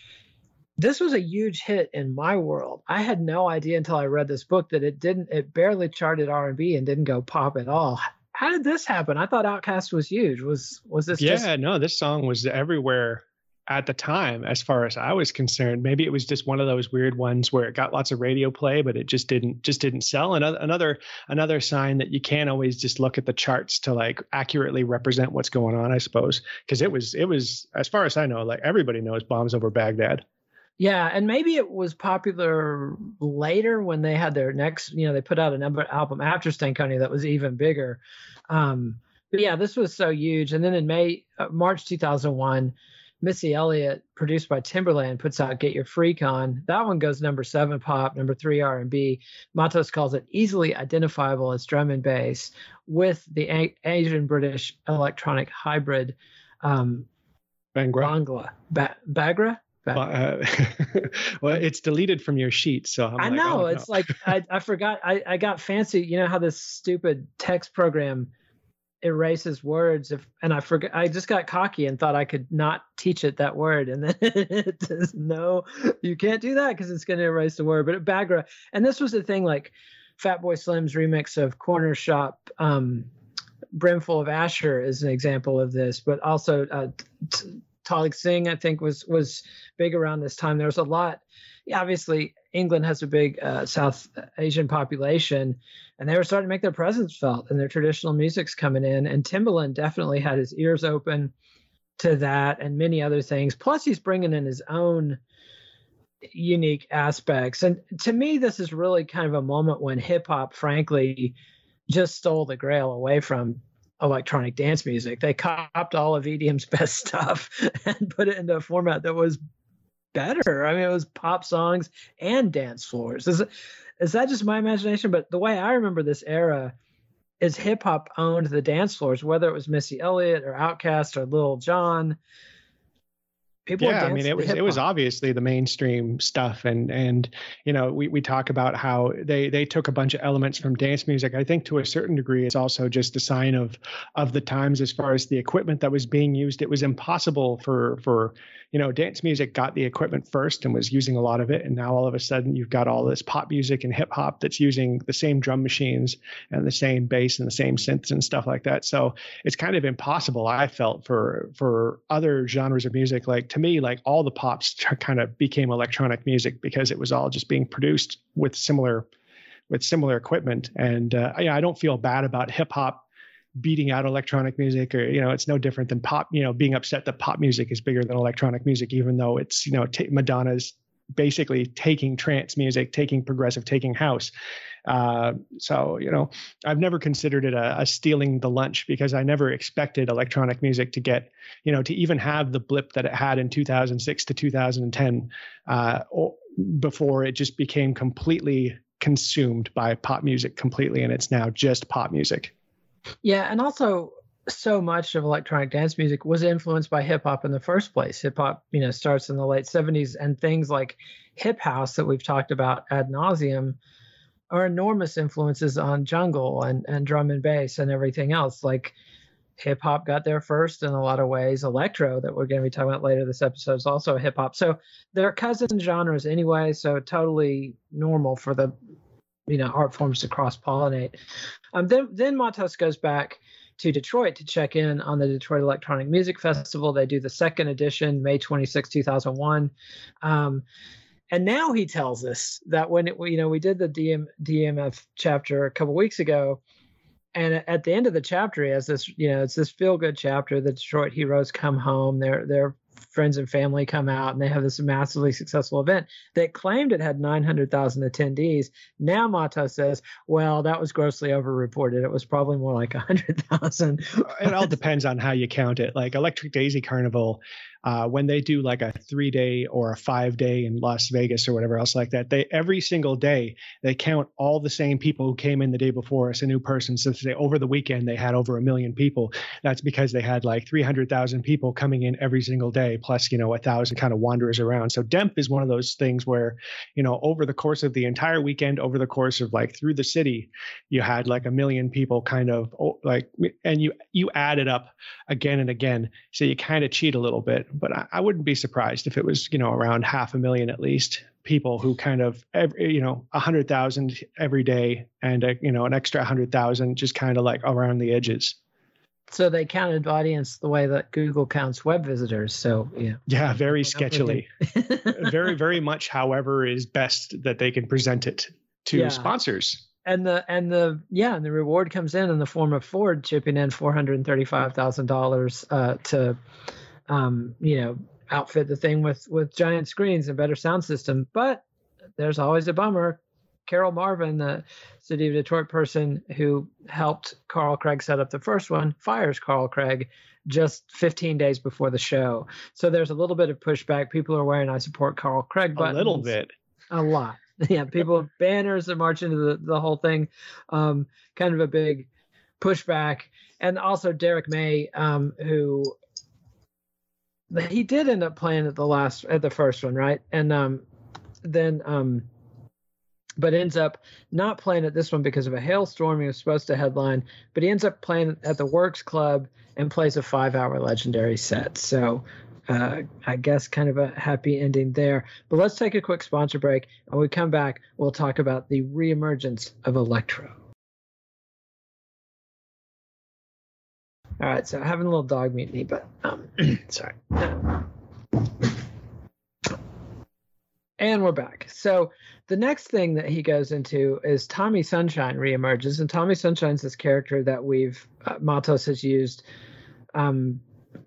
[0.78, 2.82] this was a huge hit in my world.
[2.88, 6.28] I had no idea until I read this book that it didn't it barely charted
[6.28, 8.00] R&B and didn't go pop at all.
[8.42, 9.16] How did this happen?
[9.16, 10.40] I thought Outkast was huge.
[10.40, 11.60] Was was this Yeah, just...
[11.60, 13.22] no, this song was everywhere
[13.68, 15.84] at the time as far as I was concerned.
[15.84, 18.50] Maybe it was just one of those weird ones where it got lots of radio
[18.50, 20.34] play but it just didn't just didn't sell.
[20.34, 24.20] Another another another sign that you can't always just look at the charts to like
[24.32, 28.16] accurately represent what's going on, I suppose, because it was it was as far as
[28.16, 30.24] I know like everybody knows bombs over Baghdad.
[30.78, 35.20] Yeah, and maybe it was popular later when they had their next, you know, they
[35.20, 38.00] put out an album after Stankonia that was even bigger.
[38.50, 38.96] Um,
[39.30, 40.52] but yeah, this was so huge.
[40.52, 42.72] And then in May, uh, March 2001,
[43.24, 47.44] Missy Elliott, produced by Timbaland, puts out "Get Your Freak On." That one goes number
[47.44, 49.20] seven pop, number three R and B.
[49.54, 52.50] Matos calls it easily identifiable as drum and bass
[52.88, 56.16] with the A- Asian British electronic hybrid.
[56.62, 57.06] Um,
[57.76, 58.26] Bhangra.
[58.26, 58.48] Bangla.
[58.72, 59.58] Ba- Bagra.
[59.86, 60.44] Uh,
[61.40, 63.92] well, it's deleted from your sheet, so I'm i like, know oh, it's no.
[63.92, 65.00] like I, I forgot.
[65.04, 66.00] I, I got fancy.
[66.02, 68.28] You know how this stupid text program
[69.02, 72.82] erases words if and I forgot I just got cocky and thought I could not
[72.96, 75.64] teach it that word and then it says no
[76.02, 79.00] you can't do that because it's going to erase the word but Bagra and this
[79.00, 79.72] was the thing like
[80.22, 83.06] Fatboy Slim's remix of Cornershop um
[83.72, 86.88] Brimful of Asha is an example of this but also uh,
[87.28, 89.42] t- Talvin Singh I think was was
[89.76, 91.20] big around this time there was a lot
[91.64, 95.56] yeah, obviously England has a big uh, South Asian population,
[95.98, 99.06] and they were starting to make their presence felt, and their traditional music's coming in.
[99.06, 101.32] And Timbaland definitely had his ears open
[101.98, 103.54] to that and many other things.
[103.54, 105.18] Plus, he's bringing in his own
[106.32, 107.62] unique aspects.
[107.62, 111.34] And to me, this is really kind of a moment when hip hop, frankly,
[111.88, 113.60] just stole the grail away from
[114.02, 115.20] electronic dance music.
[115.20, 117.48] They copped all of EDM's best stuff
[117.86, 119.38] and put it into a format that was
[120.12, 120.66] better.
[120.66, 123.28] I mean, it was pop songs and dance floors.
[123.28, 123.42] Is
[124.00, 125.10] is that just my imagination?
[125.10, 126.74] But the way I remember this era
[127.40, 131.26] is hip hop owned the dance floors, whether it was Missy Elliott or Outkast or
[131.26, 132.16] Lil Jon.
[133.64, 137.30] People yeah i mean it was it was obviously the mainstream stuff and and
[137.64, 140.74] you know we, we talk about how they they took a bunch of elements from
[140.74, 141.34] dance music.
[141.34, 143.78] I think to a certain degree it's also just a sign of
[144.14, 146.62] of the times as far as the equipment that was being used.
[146.62, 148.34] It was impossible for for
[148.72, 151.62] you know dance music got the equipment first and was using a lot of it
[151.64, 154.40] and now all of a sudden you've got all this pop music and hip hop
[154.40, 156.16] that's using the same drum machines
[156.50, 158.84] and the same bass and the same synths and stuff like that.
[158.84, 163.58] So it's kind of impossible i felt for for other genres of music like to
[163.58, 167.48] me, like all the pops kind of became electronic music because it was all just
[167.48, 169.06] being produced with similar
[169.68, 170.70] with similar equipment.
[170.76, 173.06] And uh, I, I don't feel bad about hip hop
[173.60, 176.72] beating out electronic music or you know it's no different than pop you know being
[176.72, 180.08] upset that pop music is bigger than electronic music even though it's you know t-
[180.10, 180.72] madonna's
[181.14, 184.32] basically taking trance music taking progressive taking house
[184.84, 186.30] uh, so you know,
[186.64, 190.92] I've never considered it a, a, stealing the lunch because I never expected electronic music
[190.92, 191.30] to get,
[191.64, 195.30] you know, to even have the blip that it had in 2006 to 2010,
[195.68, 196.00] uh,
[196.80, 202.10] before it just became completely consumed by pop music completely, and it's now just pop
[202.10, 202.56] music.
[203.22, 204.12] Yeah, and also
[204.48, 208.20] so much of electronic dance music was influenced by hip hop in the first place.
[208.22, 210.96] Hip hop, you know, starts in the late 70s, and things like
[211.34, 213.74] hip house that we've talked about ad nauseum
[214.52, 218.62] are enormous influences on jungle and, and drum and bass and everything else.
[218.62, 218.92] Like
[219.56, 221.64] hip hop got there first in a lot of ways.
[221.64, 224.54] Electro, that we're going to be talking about later this episode, is also hip hop.
[224.54, 224.78] So
[225.14, 226.74] they're cousin genres anyway.
[226.74, 228.72] So totally normal for the
[229.46, 231.14] you know art forms to cross pollinate.
[231.72, 232.38] Um, then then
[232.78, 233.40] goes back
[233.78, 236.92] to Detroit to check in on the Detroit Electronic Music Festival.
[236.92, 239.70] They do the second edition, May 26, 2001.
[240.20, 240.62] Um,
[241.32, 245.02] and now he tells us that when it, you know we did the DM, DMF
[245.16, 246.60] chapter a couple weeks ago,
[247.34, 249.96] and at the end of the chapter, he has this you know it's this feel
[249.96, 250.60] good chapter.
[250.60, 252.20] The Detroit heroes come home.
[252.20, 252.76] They're they're
[253.10, 257.00] friends and family come out and they have this massively successful event that claimed it
[257.00, 258.66] had 900,000 attendees.
[258.98, 262.04] Now Matos says, well, that was grossly overreported.
[262.04, 264.04] It was probably more like 100,000.
[264.40, 265.94] it all depends on how you count it.
[265.94, 267.40] Like Electric Daisy Carnival
[267.84, 271.48] uh, when they do like a three day or a five day in Las Vegas
[271.48, 275.26] or whatever else like that, they every single day they count all the same people
[275.26, 276.96] who came in the day before as a new person.
[276.96, 279.32] So say over the weekend they had over a million people.
[279.64, 283.52] That's because they had like 300,000 people coming in every single day, plus you know
[283.54, 284.90] a thousand kind of wanderers around.
[284.90, 286.56] So DEMF is one of those things where
[286.94, 289.94] you know over the course of the entire weekend, over the course of like through
[289.94, 290.50] the city,
[290.88, 293.28] you had like a million people kind of like,
[293.64, 294.94] and you you add it up
[295.28, 298.44] again and again, so you kind of cheat a little bit but I, I, wouldn't
[298.44, 301.94] be surprised if it was, you know, around half a million at least people who
[301.94, 305.94] kind of, every, you know, a hundred thousand every day and, a, you know, an
[305.94, 308.54] extra hundred thousand just kind of like around the edges.
[309.30, 312.54] So they counted audience the way that Google counts web visitors.
[312.54, 313.14] So yeah.
[313.26, 314.46] Yeah, very sketchily.
[315.30, 318.48] very, very much however is best that they can present it
[318.86, 319.08] to yeah.
[319.08, 322.84] sponsors and the and the yeah and the reward comes in in the form of
[322.84, 325.64] ford chipping in four hundred and thirty five thousand uh, dollars
[326.04, 326.36] to
[327.12, 327.98] um, you know,
[328.30, 331.26] outfit the thing with with giant screens and better sound system.
[331.32, 331.62] But
[332.16, 333.20] there's always a bummer.
[333.66, 334.64] Carol Marvin, the
[334.98, 339.68] city of Detroit person who helped Carl Craig set up the first one, fires Carl
[339.68, 340.08] Craig
[340.48, 342.48] just 15 days before the show.
[342.74, 344.10] So there's a little bit of pushback.
[344.10, 345.94] People are wearing I support Carl Craig buttons.
[345.94, 346.50] A little bit.
[346.90, 347.36] A lot.
[347.68, 350.26] Yeah, people banners that march into the, the whole thing.
[350.70, 352.08] Um, kind of a big
[352.60, 353.20] pushback.
[353.60, 355.84] And also Derrick May, um, who
[357.68, 360.20] he did end up playing at the last at the first one, right?
[360.32, 360.80] And um,
[361.42, 362.22] then um,
[363.36, 366.20] but ends up not playing at this one because of a hailstorm.
[366.20, 369.90] He was supposed to headline, but he ends up playing at the Works Club and
[369.90, 371.78] plays a five-hour legendary set.
[371.78, 372.24] So
[372.68, 375.24] uh, I guess kind of a happy ending there.
[375.48, 376.86] But let's take a quick sponsor break.
[377.10, 380.61] and we come back, we'll talk about the reemergence of electro.
[384.40, 386.48] All right, so having a little dog mutiny, but um,
[386.88, 387.14] sorry.
[390.98, 391.66] And we're back.
[391.68, 392.12] So
[392.46, 396.96] the next thing that he goes into is Tommy Sunshine reemerges, and Tommy Sunshine's this
[396.96, 399.42] character that we've uh, Matos has used
[400.14, 400.60] um,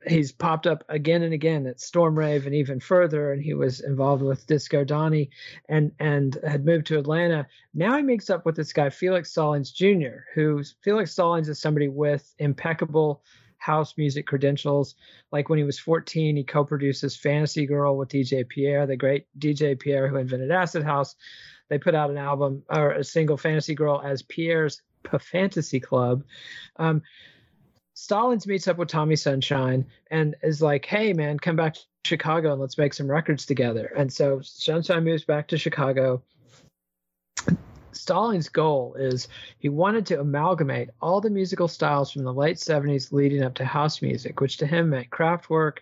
[0.07, 3.81] he's popped up again and again at Storm Rave and even further, and he was
[3.81, 5.29] involved with Disco Donnie
[5.69, 7.47] and and had moved to Atlanta.
[7.73, 11.87] Now he makes up with this guy Felix Stallings Jr., who Felix Stallings is somebody
[11.87, 13.23] with impeccable
[13.57, 14.95] house music credentials.
[15.31, 19.79] Like when he was 14, he co-produces Fantasy Girl with DJ Pierre, the great DJ
[19.79, 21.15] Pierre who invented Acid House.
[21.67, 24.81] They put out an album or a single Fantasy Girl as Pierre's
[25.19, 26.23] Fantasy Club.
[26.77, 27.01] Um,
[27.95, 32.51] Stallings meets up with Tommy Sunshine and is like, "Hey, man, come back to Chicago
[32.51, 36.21] and let's make some records together." And so Sunshine moves back to Chicago.
[37.93, 39.29] Stallings' goal is
[39.59, 43.65] he wanted to amalgamate all the musical styles from the late 70s leading up to
[43.65, 45.77] house music, which to him meant Kraftwerk,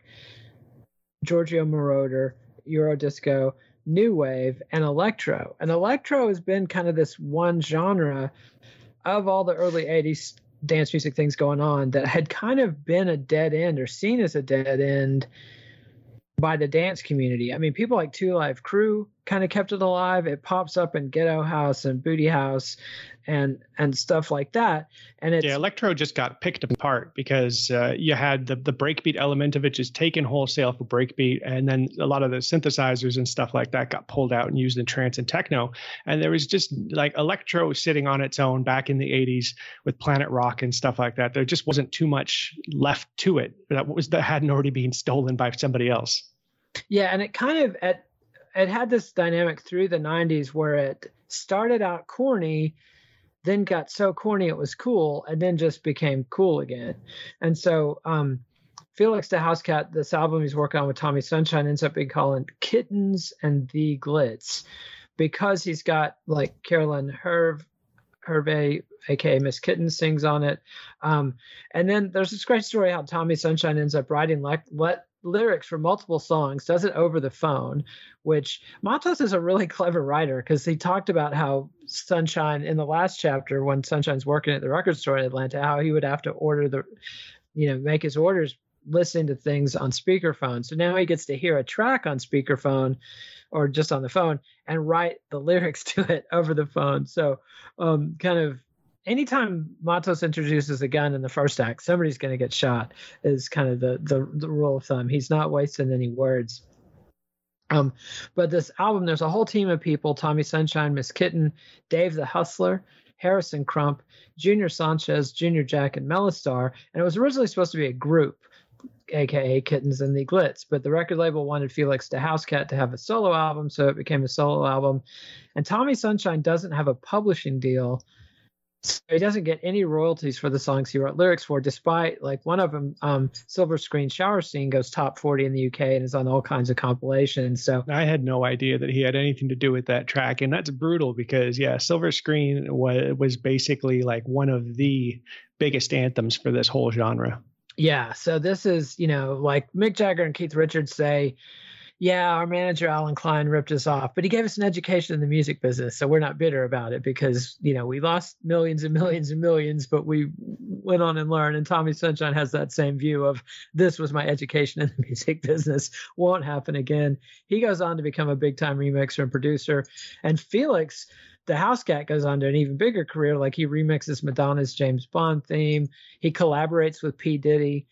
[1.26, 2.34] Giorgio Moroder,
[2.68, 3.54] Eurodisco,
[3.88, 5.56] New Wave, and Electro.
[5.60, 8.32] And Electro has been kind of this one genre
[9.04, 13.10] of all the early 80s dance music things going on that had kind of been
[13.10, 15.28] a dead end or seen as a dead end
[16.40, 17.54] by the dance community.
[17.54, 20.28] I mean, people like Two Live Crew kind of kept it alive.
[20.28, 22.78] It pops up in Ghetto House and Booty House
[23.26, 24.88] and and stuff like that.
[25.20, 29.16] And it's yeah, electro just got picked apart because uh, you had the the breakbeat
[29.18, 33.18] element of it just taken wholesale for breakbeat, and then a lot of the synthesizers
[33.18, 35.72] and stuff like that got pulled out and used in trance and techno.
[36.06, 39.54] And there was just like electro sitting on its own back in the '80s
[39.86, 41.34] with Planet Rock and stuff like that.
[41.34, 45.36] There just wasn't too much left to it that was that hadn't already been stolen
[45.36, 46.24] by somebody else.
[46.90, 48.06] Yeah, and it kind of at
[48.56, 52.76] it had this dynamic through the 90s where it started out corny
[53.44, 56.96] then got so corny it was cool and then just became cool again.
[57.42, 58.40] And so um
[58.94, 62.48] felix the housecat this album he's working on with tommy sunshine ends up being called
[62.60, 64.64] kittens and the glitz
[65.18, 67.66] because he's got like carolyn herve
[68.20, 70.60] herve aka miss kittin sings on it.
[71.02, 71.36] Um
[71.72, 75.68] and then there's this great story how tommy sunshine ends up writing like let lyrics
[75.68, 77.84] for multiple songs, does it over the phone,
[78.24, 82.86] which Matos is a really clever writer because he talked about how Sunshine in the
[82.86, 86.22] last chapter, when Sunshine's working at the record store in Atlanta, how he would have
[86.24, 86.84] to order the,
[87.54, 88.56] you know, make his orders
[88.86, 90.66] listening to things on speakerphone.
[90.66, 92.98] So now he gets to hear a track on speakerphone
[93.52, 97.06] or just on the phone and write the lyrics to it over the phone.
[97.06, 97.40] So
[97.80, 98.60] um, kind of
[99.06, 102.94] anytime Matos introduces a gun in the first act, somebody's going to get shot.
[103.24, 105.10] Is kind of the, the the rule of thumb.
[105.10, 106.64] He's not wasting any words.
[107.70, 107.94] Um,
[108.36, 111.52] but this album, there's a whole team of people: Tommy Sunshine, Miss Kittin,
[111.90, 112.84] Dave the Hustler,
[113.18, 114.02] Harrison Crump,
[114.38, 116.72] Junior Sanchez, Junior Jack, and Melistar.
[116.94, 118.38] And it was originally supposed to be a group,
[119.10, 120.66] aka Kittens and the Glitz.
[120.70, 123.98] But the record label wanted Felix the Housecat to have a solo album, so it
[123.98, 125.02] became a solo album.
[125.56, 128.04] And Tommy Sunshine doesn't have a publishing deal
[128.84, 132.46] so he doesn't get any royalties for the songs he wrote lyrics for, despite like
[132.46, 136.04] one of them, um, Silver Screen Shower Scene goes top 40 in the UK and
[136.04, 137.64] is on all kinds of compilations.
[137.64, 140.42] So I had no idea that he had anything to do with that track.
[140.42, 145.22] And that's brutal because, yeah, Silver Screen was, was basically like one of the
[145.60, 147.42] biggest anthems for this whole genre.
[147.78, 148.12] Yeah.
[148.14, 151.38] So this is, you know, like Mick Jagger and Keith Richards say,
[152.04, 155.22] yeah, our manager Allen Klein ripped us off, but he gave us an education in
[155.22, 158.84] the music business, so we're not bitter about it because you know we lost millions
[158.84, 161.56] and millions and millions, but we went on and learned.
[161.56, 163.42] And Tommy Sunshine has that same view of
[163.74, 167.18] this was my education in the music business, won't happen again.
[167.48, 169.86] He goes on to become a big time remixer and producer,
[170.24, 171.08] and Felix.
[171.46, 173.38] The house cat goes on to an even bigger career.
[173.38, 175.88] Like he remixes Madonna's James Bond theme.
[176.20, 177.38] He collaborates with P.
[177.38, 177.88] Diddy.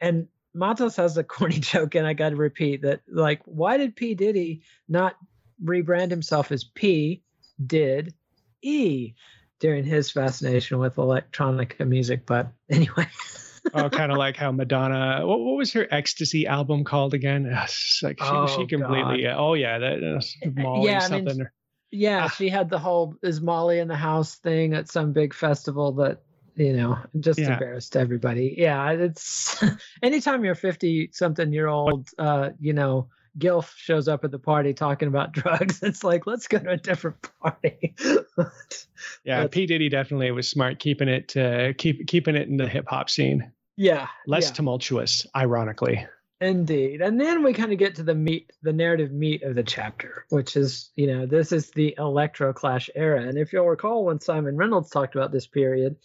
[0.00, 3.02] And Matos has a corny joke, and I got to repeat that.
[3.08, 5.16] Like, why did P Diddy not
[5.62, 7.22] rebrand himself as P
[7.64, 8.14] did
[8.62, 9.14] E
[9.60, 12.26] during his fascination with electronic music?
[12.26, 13.06] But anyway.
[13.74, 15.26] oh, kind of like how Madonna.
[15.26, 17.44] What, what, was her ecstasy album called again?
[18.02, 19.22] like she, oh, she completely.
[19.22, 19.36] God.
[19.36, 21.28] Oh yeah, that uh, Molly yeah, something.
[21.28, 21.48] I mean,
[21.90, 22.28] yeah, ah.
[22.28, 26.22] she had the whole "Is Molly in the house" thing at some big festival that
[26.56, 27.52] you know, just yeah.
[27.52, 28.54] embarrassed everybody.
[28.56, 29.62] Yeah, it's
[30.02, 34.72] anytime you're 50 something year old, uh, you know, Gilf shows up at the party
[34.72, 35.82] talking about drugs.
[35.82, 37.94] It's like, let's go to a different party.
[39.24, 42.68] yeah, but, P Diddy definitely was smart keeping it uh, keep keeping it in the
[42.68, 43.52] hip hop scene.
[43.76, 44.54] Yeah, less yeah.
[44.54, 46.06] tumultuous, ironically.
[46.38, 47.00] Indeed.
[47.00, 50.26] And then we kind of get to the meat, the narrative meat of the chapter,
[50.28, 53.22] which is, you know, this is the electro clash era.
[53.22, 55.96] And if you'll recall when Simon Reynolds talked about this period,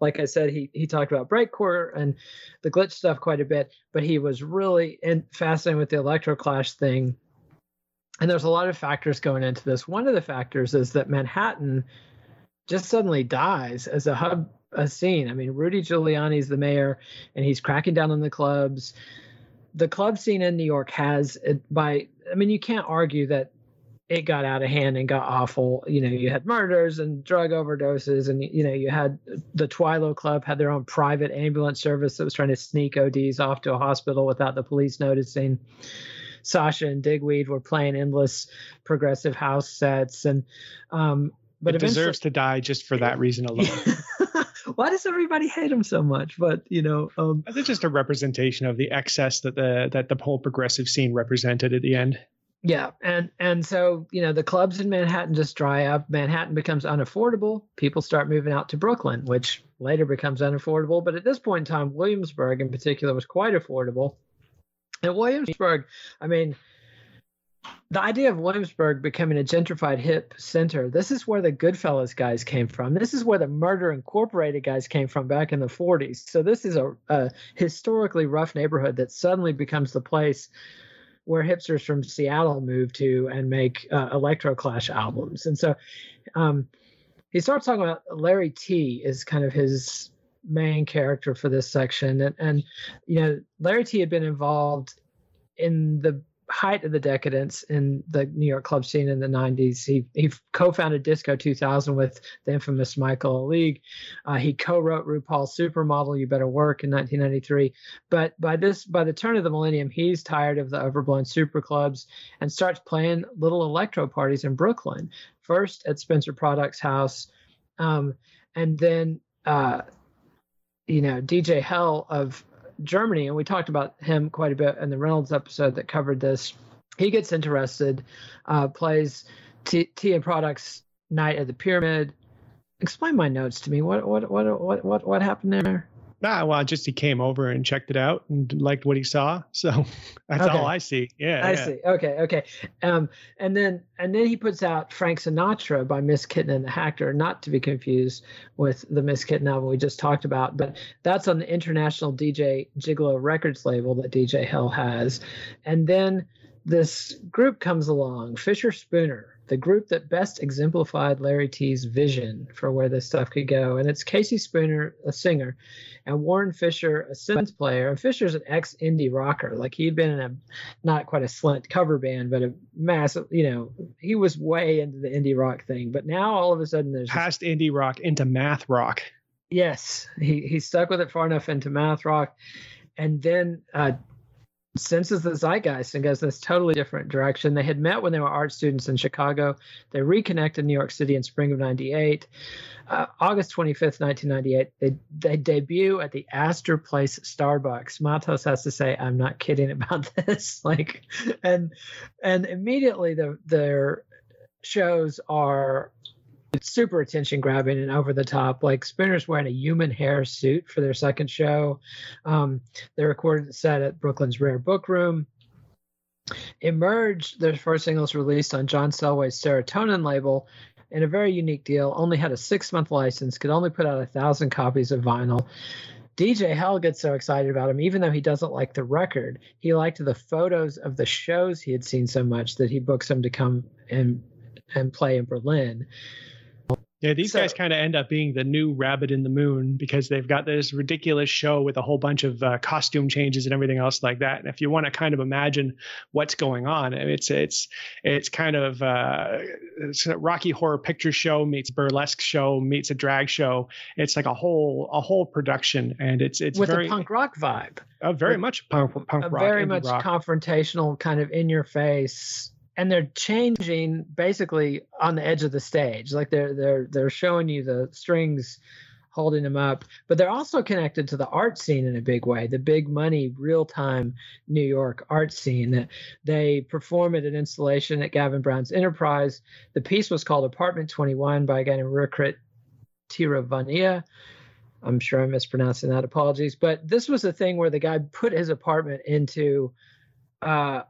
[0.00, 2.16] like I said, he he talked about breakcore and
[2.62, 6.34] the glitch stuff quite a bit, but he was really in, fascinated with the electro
[6.34, 7.16] clash thing.
[8.20, 9.86] And there's a lot of factors going into this.
[9.86, 11.84] One of the factors is that Manhattan
[12.66, 15.30] just suddenly dies as a hub a scene.
[15.30, 16.98] I mean, Rudy Giuliani's the mayor
[17.36, 18.94] and he's cracking down on the clubs
[19.76, 21.38] the club scene in New York has
[21.70, 23.52] by I mean you can't argue that
[24.08, 25.84] it got out of hand and got awful.
[25.86, 29.18] You know, you had murders and drug overdoses, and you know, you had
[29.54, 33.40] the Twilo Club had their own private ambulance service that was trying to sneak ODs
[33.40, 35.58] off to a hospital without the police noticing.
[36.42, 38.46] Sasha and Digweed were playing endless
[38.84, 40.44] progressive house sets, and
[40.92, 43.66] um, but it deserves to die just for that reason alone.
[44.76, 46.38] why does everybody hate him so much?
[46.38, 50.22] But you know, um, it's just a representation of the excess that the that the
[50.22, 52.18] whole progressive scene represented at the end.
[52.62, 56.10] Yeah, and and so you know the clubs in Manhattan just dry up.
[56.10, 57.64] Manhattan becomes unaffordable.
[57.76, 61.04] People start moving out to Brooklyn, which later becomes unaffordable.
[61.04, 64.16] But at this point in time, Williamsburg in particular was quite affordable.
[65.02, 65.84] And Williamsburg,
[66.20, 66.56] I mean,
[67.90, 72.42] the idea of Williamsburg becoming a gentrified hip center, this is where the Goodfellas guys
[72.42, 72.94] came from.
[72.94, 76.28] This is where the Murder Incorporated guys came from back in the 40s.
[76.28, 80.48] So this is a, a historically rough neighborhood that suddenly becomes the place
[81.26, 85.46] where hipsters from Seattle move to and make uh, electro clash albums.
[85.46, 85.76] And so
[86.34, 86.68] um,
[87.30, 90.10] he starts talking about Larry Tee is kind of his
[90.48, 92.20] main character for this section.
[92.20, 92.64] And, and
[93.06, 94.94] you know, Larry Tee had been involved
[95.56, 99.84] in the height of the decadence in the New York club scene in the 90s.
[99.84, 103.80] He he co-founded Disco 2000 with the infamous Michael Alig.
[104.24, 107.72] Uh, he co-wrote RuPaul's Supermodel You Better Work in 1993.
[108.10, 111.60] But by this by the turn of the millennium, he's tired of the overblown super
[111.60, 112.06] clubs
[112.40, 115.10] and starts playing little electro parties in Brooklyn.
[115.42, 117.28] First at Spencer Products House,
[117.78, 118.14] um,
[118.54, 119.82] and then uh,
[120.86, 122.44] you know DJ Hell of
[122.82, 126.20] Germany, and we talked about him quite a bit in the Reynolds episode that covered
[126.20, 126.54] this.
[126.98, 128.04] He gets interested,
[128.46, 129.24] uh, plays
[129.64, 132.12] T, Products Night at the Pyramid.
[132.80, 133.82] Explain my notes to me.
[133.82, 135.88] What what what what what what happened there?
[136.22, 139.42] Nah, well, just he came over and checked it out and liked what he saw.
[139.52, 139.84] So
[140.28, 140.56] that's okay.
[140.56, 141.10] all I see.
[141.18, 141.64] Yeah, I yeah.
[141.64, 141.78] see.
[141.84, 142.42] Okay, okay.
[142.82, 143.08] Um,
[143.38, 147.12] and then and then he puts out Frank Sinatra by Miss Kittin and the Hacker,
[147.12, 148.24] not to be confused
[148.56, 152.68] with the Miss Kittin album we just talked about, but that's on the International DJ
[152.78, 155.20] Gigolo Records label that DJ Hell has.
[155.66, 156.26] And then
[156.64, 162.88] this group comes along, Fischerspooner the group that best exemplified Larry Tee's vision for where
[162.88, 163.76] this stuff could go.
[163.76, 165.56] And it's Casey Spooner, a singer,
[166.04, 167.88] and Warren Fischer, a synth player.
[167.88, 169.56] And Fischer's an ex indie rocker.
[169.56, 170.34] Like he'd been in a
[170.84, 174.98] not quite a Slint cover band, but a massive, you know, he was way into
[174.98, 175.92] the indie rock thing.
[175.92, 179.02] But now all of a sudden there's past this, indie rock into math rock.
[179.50, 182.36] Yes, he he stuck with it far enough into math rock.
[182.98, 183.92] And then uh,
[184.76, 187.54] senses the zeitgeist and goes in this totally different direction.
[187.54, 189.56] They had met when they were art students in Chicago.
[189.90, 192.26] They reconnect in New York City in spring of 98.
[192.88, 198.00] Uh, August 25th, 1998, they, they debut at the Astor Place Starbucks.
[198.00, 200.64] Matos has to say, I'm not kidding about this.
[200.64, 201.02] like,
[201.42, 201.72] and,
[202.22, 204.04] and immediately the, their
[204.62, 205.92] shows are
[206.56, 208.62] it's super attention grabbing and over the top.
[208.62, 211.80] Like Spooner's wearing a human hair suit for their second show.
[212.24, 212.62] Um,
[212.96, 215.26] they recorded the set at Brooklyn's Rare Book Room.
[216.60, 220.48] Emerge, their first singles released on John Selway's Serotonin label
[220.90, 221.92] in a very unique deal.
[221.94, 225.46] Only had a six month license, could only put out a thousand copies of vinyl.
[226.16, 229.38] DJ Hell gets so excited about him, even though he doesn't like the record.
[229.58, 233.10] He liked the photos of the shows he had seen so much that he books
[233.10, 234.22] him to come and
[234.74, 235.86] and play in Berlin.
[237.02, 239.76] Yeah, these so, guys kind of end up being the new Rabbit in the Moon
[239.76, 243.52] because they've got this ridiculous show with a whole bunch of uh, costume changes and
[243.52, 244.40] everything else like that.
[244.40, 245.76] And if you want to kind of imagine
[246.12, 247.68] what's going on, it's it's
[248.02, 249.38] it's kind of uh,
[249.82, 253.68] it's a Rocky Horror Picture Show meets burlesque show meets a drag show.
[253.98, 257.36] It's like a whole a whole production, and it's it's with very, a punk rock
[257.36, 257.76] vibe.
[258.00, 260.02] Uh, very with, much punk punk rock, very much rock.
[260.02, 265.60] confrontational, kind of in your face and they're changing basically on the edge of the
[265.60, 266.12] stage.
[266.12, 268.58] Like they're they're they're showing you the strings
[269.10, 272.46] holding them up but they're also connected to the art scene in a big way
[272.46, 274.12] the big money real time
[274.46, 275.88] new york art scene.
[276.24, 279.40] They perform at an installation at gavin brown's enterprise.
[279.72, 282.34] The piece was called apartment 21 by a guy named Rirkrit
[283.08, 284.04] Tiravanija.
[284.82, 286.54] i'm sure i'm mispronouncing that apologies.
[286.54, 289.72] But this was a thing where the guy put his apartment into
[290.42, 290.82] uh,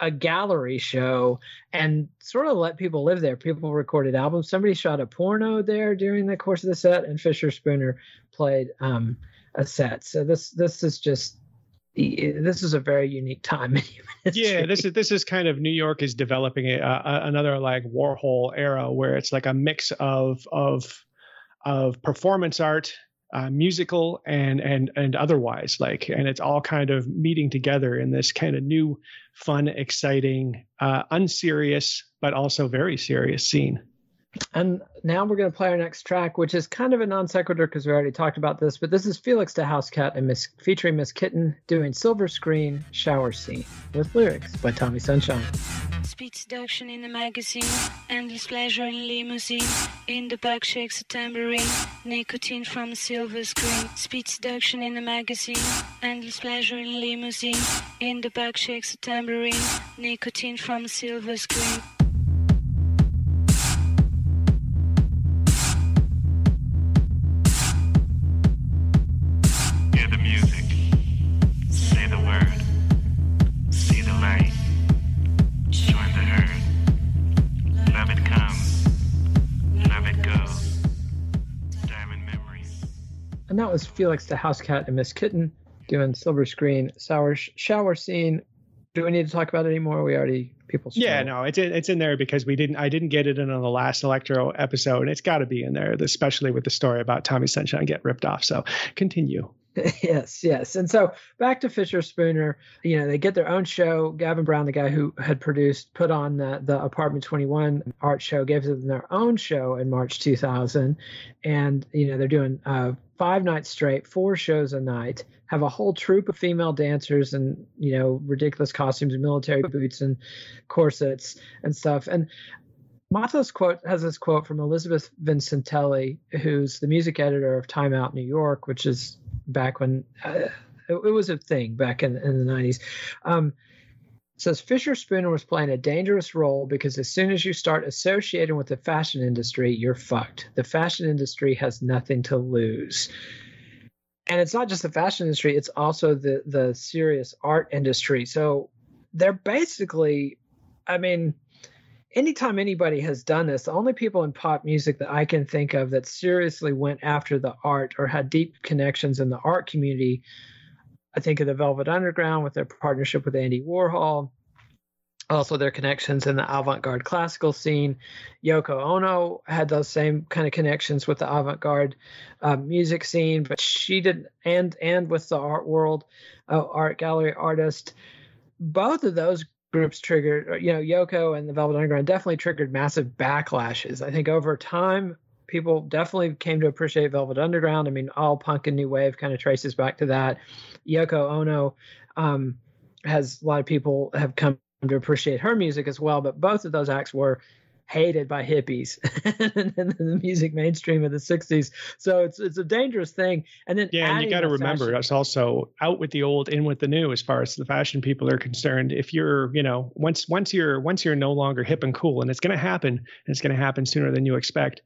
[0.00, 1.38] a gallery show
[1.72, 3.36] and sort of let people live there.
[3.36, 4.50] People recorded albums.
[4.50, 7.94] Somebody shot a porno there during the course of the set, and Fischerspooner
[8.32, 9.16] played um,
[9.54, 10.04] a set.
[10.04, 11.38] So this this is just
[11.94, 13.78] this is a very unique time.
[14.32, 17.84] Yeah, this is this is kind of New York is developing a, a, another like
[17.84, 21.04] Warhol era where it's like a mix of of
[21.66, 22.94] of performance art
[23.34, 28.12] uh, musical and and and otherwise like and it's all kind of meeting together in
[28.12, 28.98] this kind of new
[29.34, 33.82] fun exciting uh, unserious but also very serious scene.
[34.52, 37.26] And now we're going to play our next track which is kind of a non
[37.26, 40.48] sequitur because we already talked about this but this is felix da housecat and miss
[40.62, 43.64] featuring miss kittin doing silver screen shower scene
[43.94, 45.44] with lyrics by tommy sunshine
[46.04, 47.64] Speed seduction in the magazine,
[48.10, 49.66] endless pleasure in limousine,
[50.06, 51.66] in the back shakes a tambourine,
[52.04, 53.88] nicotine from a silver screen.
[53.96, 55.56] Speed seduction in the magazine,
[56.02, 57.56] endless pleasure in limousine,
[58.00, 59.54] in the back shakes a tambourine,
[59.96, 61.93] nicotine from a silver screen.
[83.74, 85.50] Was Felix the House Cat and Miss Kittin
[85.88, 88.42] doing Silver Screen Sour Shower Scene.
[88.94, 90.04] Do we need to talk about it anymore?
[90.04, 90.92] We already people.
[90.94, 92.76] Yeah, no, it's in, it's in there because we didn't.
[92.76, 95.64] I didn't get it in on the last Electro episode, and it's got to be
[95.64, 98.44] in there, especially with the story about Tommy Sunshine get ripped off.
[98.44, 98.62] So
[98.94, 99.52] continue.
[100.02, 100.76] yes, yes.
[100.76, 102.54] And so back to Fischerspooner,
[102.84, 104.10] you know, they get their own show.
[104.12, 108.44] Gavin Brown, the guy who had produced, put on the, the Apartment 21 art show,
[108.44, 110.96] gave them their own show in March 2000.
[111.44, 115.68] And, you know, they're doing uh, five nights straight, four shows a night, have a
[115.68, 120.16] whole troupe of female dancers and, you know, ridiculous costumes and military boots and
[120.68, 122.06] corsets and stuff.
[122.06, 122.28] And
[123.10, 128.14] Matos quote has this quote from Elizabeth Vincentelli, who's the music editor of Time Out
[128.14, 130.48] New York, which is back when uh,
[130.88, 132.80] it, it, was a thing back in, in the 90s.
[133.24, 133.52] Um,
[134.36, 138.66] says Fischerspooner was playing a dangerous role because as soon as you start associating with
[138.66, 140.50] the fashion industry, you're fucked.
[140.54, 143.08] The fashion industry has nothing to lose.
[144.26, 148.24] And it's not just the fashion industry, it's also the the serious art industry.
[148.24, 148.70] So
[149.12, 150.38] they're basically
[150.86, 151.34] I mean,
[152.14, 155.74] anytime anybody has done this, the only people in pop music that I can think
[155.74, 160.22] of that seriously went after the art or had deep connections in the art community,
[161.14, 164.30] I think of the Velvet Underground with their partnership with Andy Warhol,
[165.30, 167.96] also their connections in the avant-garde classical scene.
[168.44, 171.96] Yoko Ono had those same kind of connections with the avant-garde
[172.42, 176.04] uh, music scene, but she did and and with the art world,
[176.48, 177.94] uh, art gallery artist.
[178.60, 179.44] Both of those
[179.74, 184.02] groups triggered, you know, Yoko and the Velvet Underground definitely triggered massive backlashes.
[184.02, 185.16] I think over time,
[185.48, 187.88] people definitely came to appreciate Velvet Underground.
[187.88, 190.38] I mean, all punk and new wave kind of traces back to that.
[190.88, 191.74] Yoko Ono
[192.16, 192.56] um,
[193.04, 196.64] has a lot of people have come to appreciate her music as well, but both
[196.64, 197.40] of those acts were
[197.88, 198.98] hated by hippies
[199.76, 203.44] and the music mainstream of the 60s so it's it's a dangerous thing.
[203.66, 204.96] And then yeah and you got to remember fashion.
[204.96, 208.00] it's also out with the old in with the new as far as the fashion
[208.00, 208.92] people are concerned.
[208.92, 212.30] If you're you know once once you're once you're no longer hip and cool and
[212.30, 214.82] it's going to happen and it's going to happen sooner than you expect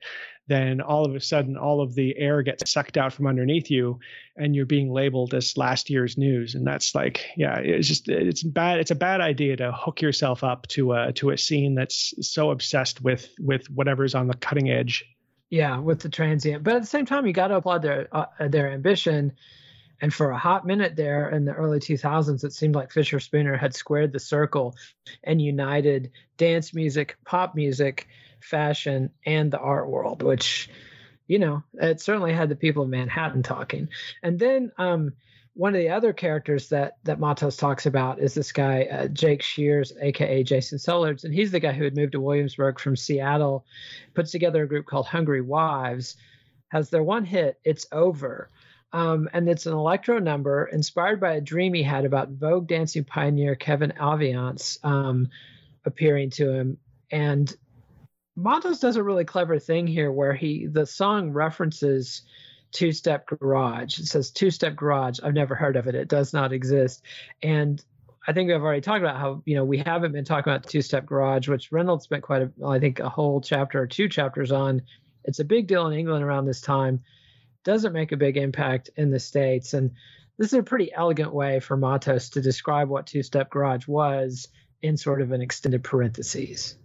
[0.49, 4.01] then all of a sudden all of the air gets sucked out from underneath you
[4.36, 6.55] and you're being labeled as last year's news.
[6.55, 10.42] And that's like yeah it's just it's bad it's a bad idea to hook yourself
[10.42, 14.70] up to a to a scene that's so obsessed with with whatever's on the cutting
[14.70, 15.05] edge.
[15.51, 18.26] Yeah with the transient but at the same time you got to applaud their uh,
[18.49, 19.32] their ambition.
[20.01, 23.74] And for a hot minute there in the early 2000s, it seemed like Fischerspooner had
[23.74, 24.76] squared the circle
[25.24, 28.07] and united dance music, pop music,
[28.41, 30.70] fashion, and the art world, which,
[31.26, 33.89] you know, it certainly had the people of Manhattan talking.
[34.22, 35.12] And then um,
[35.55, 39.43] one of the other characters that that Matos talks about is this guy uh, Jake
[39.43, 43.66] Shears, aka Jason Sellards, and he's the guy who had moved to Williamsburg from Seattle,
[44.14, 46.16] puts together a group called Hungry Wives,
[46.68, 48.51] has their one hit, "It's Over."
[48.93, 53.05] Um, and it's an electro number inspired by a dream he had about Vogue dancing
[53.05, 55.28] pioneer Kevin Aviance um,
[55.84, 56.78] appearing to him.
[57.11, 57.55] And
[58.39, 62.22] Matos does a really clever thing here where he the song references
[62.70, 63.99] two step garage.
[63.99, 65.18] It says two step garage.
[65.22, 65.97] I've never heard of it.
[65.97, 67.03] It does not exist.
[67.43, 67.82] And
[68.28, 70.82] I think we've already talked about how, you know, we haven't been talking about two
[70.82, 74.53] step garage, which Reynolds spent quite a, I think, a whole chapter or two chapters
[74.53, 74.82] on.
[75.24, 77.03] It's a big deal in England around this time.
[77.64, 79.74] Doesn't make a big impact in the States.
[79.74, 79.93] And
[80.36, 84.47] this is a pretty elegant way for Matos to describe what two step garage was
[84.80, 86.76] in sort of an extended parentheses.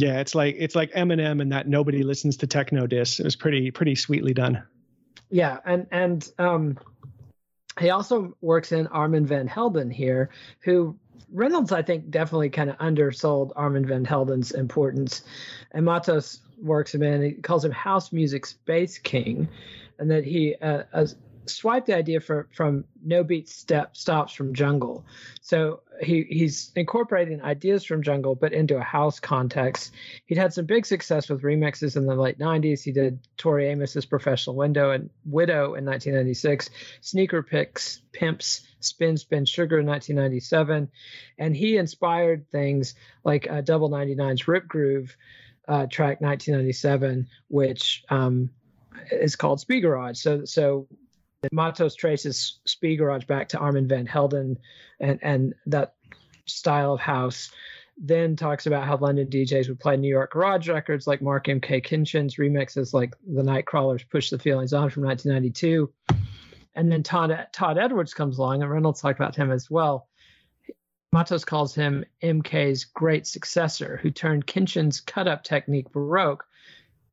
[0.00, 3.18] Yeah, it's like it's like Eminem and that nobody listens to techno diss.
[3.18, 4.62] It was pretty pretty sweetly done.
[5.30, 6.78] Yeah, and and um,
[7.80, 10.30] he also works in Armand Van Helden here,
[10.60, 10.96] who
[11.32, 15.22] Reynolds I think definitely kind of undersold Armand Van Helden's importance,
[15.72, 17.22] and Matos works him in.
[17.22, 19.48] He calls him house music space king,
[19.98, 21.06] and that he uh,
[21.46, 25.04] swiped the idea for, from no beat step stops from jungle.
[25.40, 29.92] So he he's incorporating ideas from jungle, but into a house context.
[30.26, 32.82] He'd had some big success with remixes in the late '90s.
[32.82, 36.70] He did Tori Amos's Professional Widow and Widow in 1996,
[37.00, 40.90] Sneaker Picks, Pimps, Spin Spin Sugar in 1997,
[41.38, 42.94] and he inspired things
[43.24, 45.16] like uh, Double 99's Rip Groove
[45.66, 48.50] uh, track 1997, which um,
[49.10, 50.18] is called Speed Garage.
[50.18, 50.88] So so
[51.52, 54.58] Matos traces Speed Garage back to Armand Van Helden
[55.00, 55.94] and and that
[56.46, 57.50] style of house.
[57.96, 61.80] Then talks about how London DJs would play New York garage records like Mark M.K.
[61.80, 65.92] Kinchen's remixes like the Nightcrawlers Push the Feelings On from 1992.
[66.76, 70.08] And then Todd, Todd Edwards comes along, and Reynolds talked about him as well.
[71.12, 76.44] Matos calls him MK's great successor, who turned Kinchen's cut up technique baroque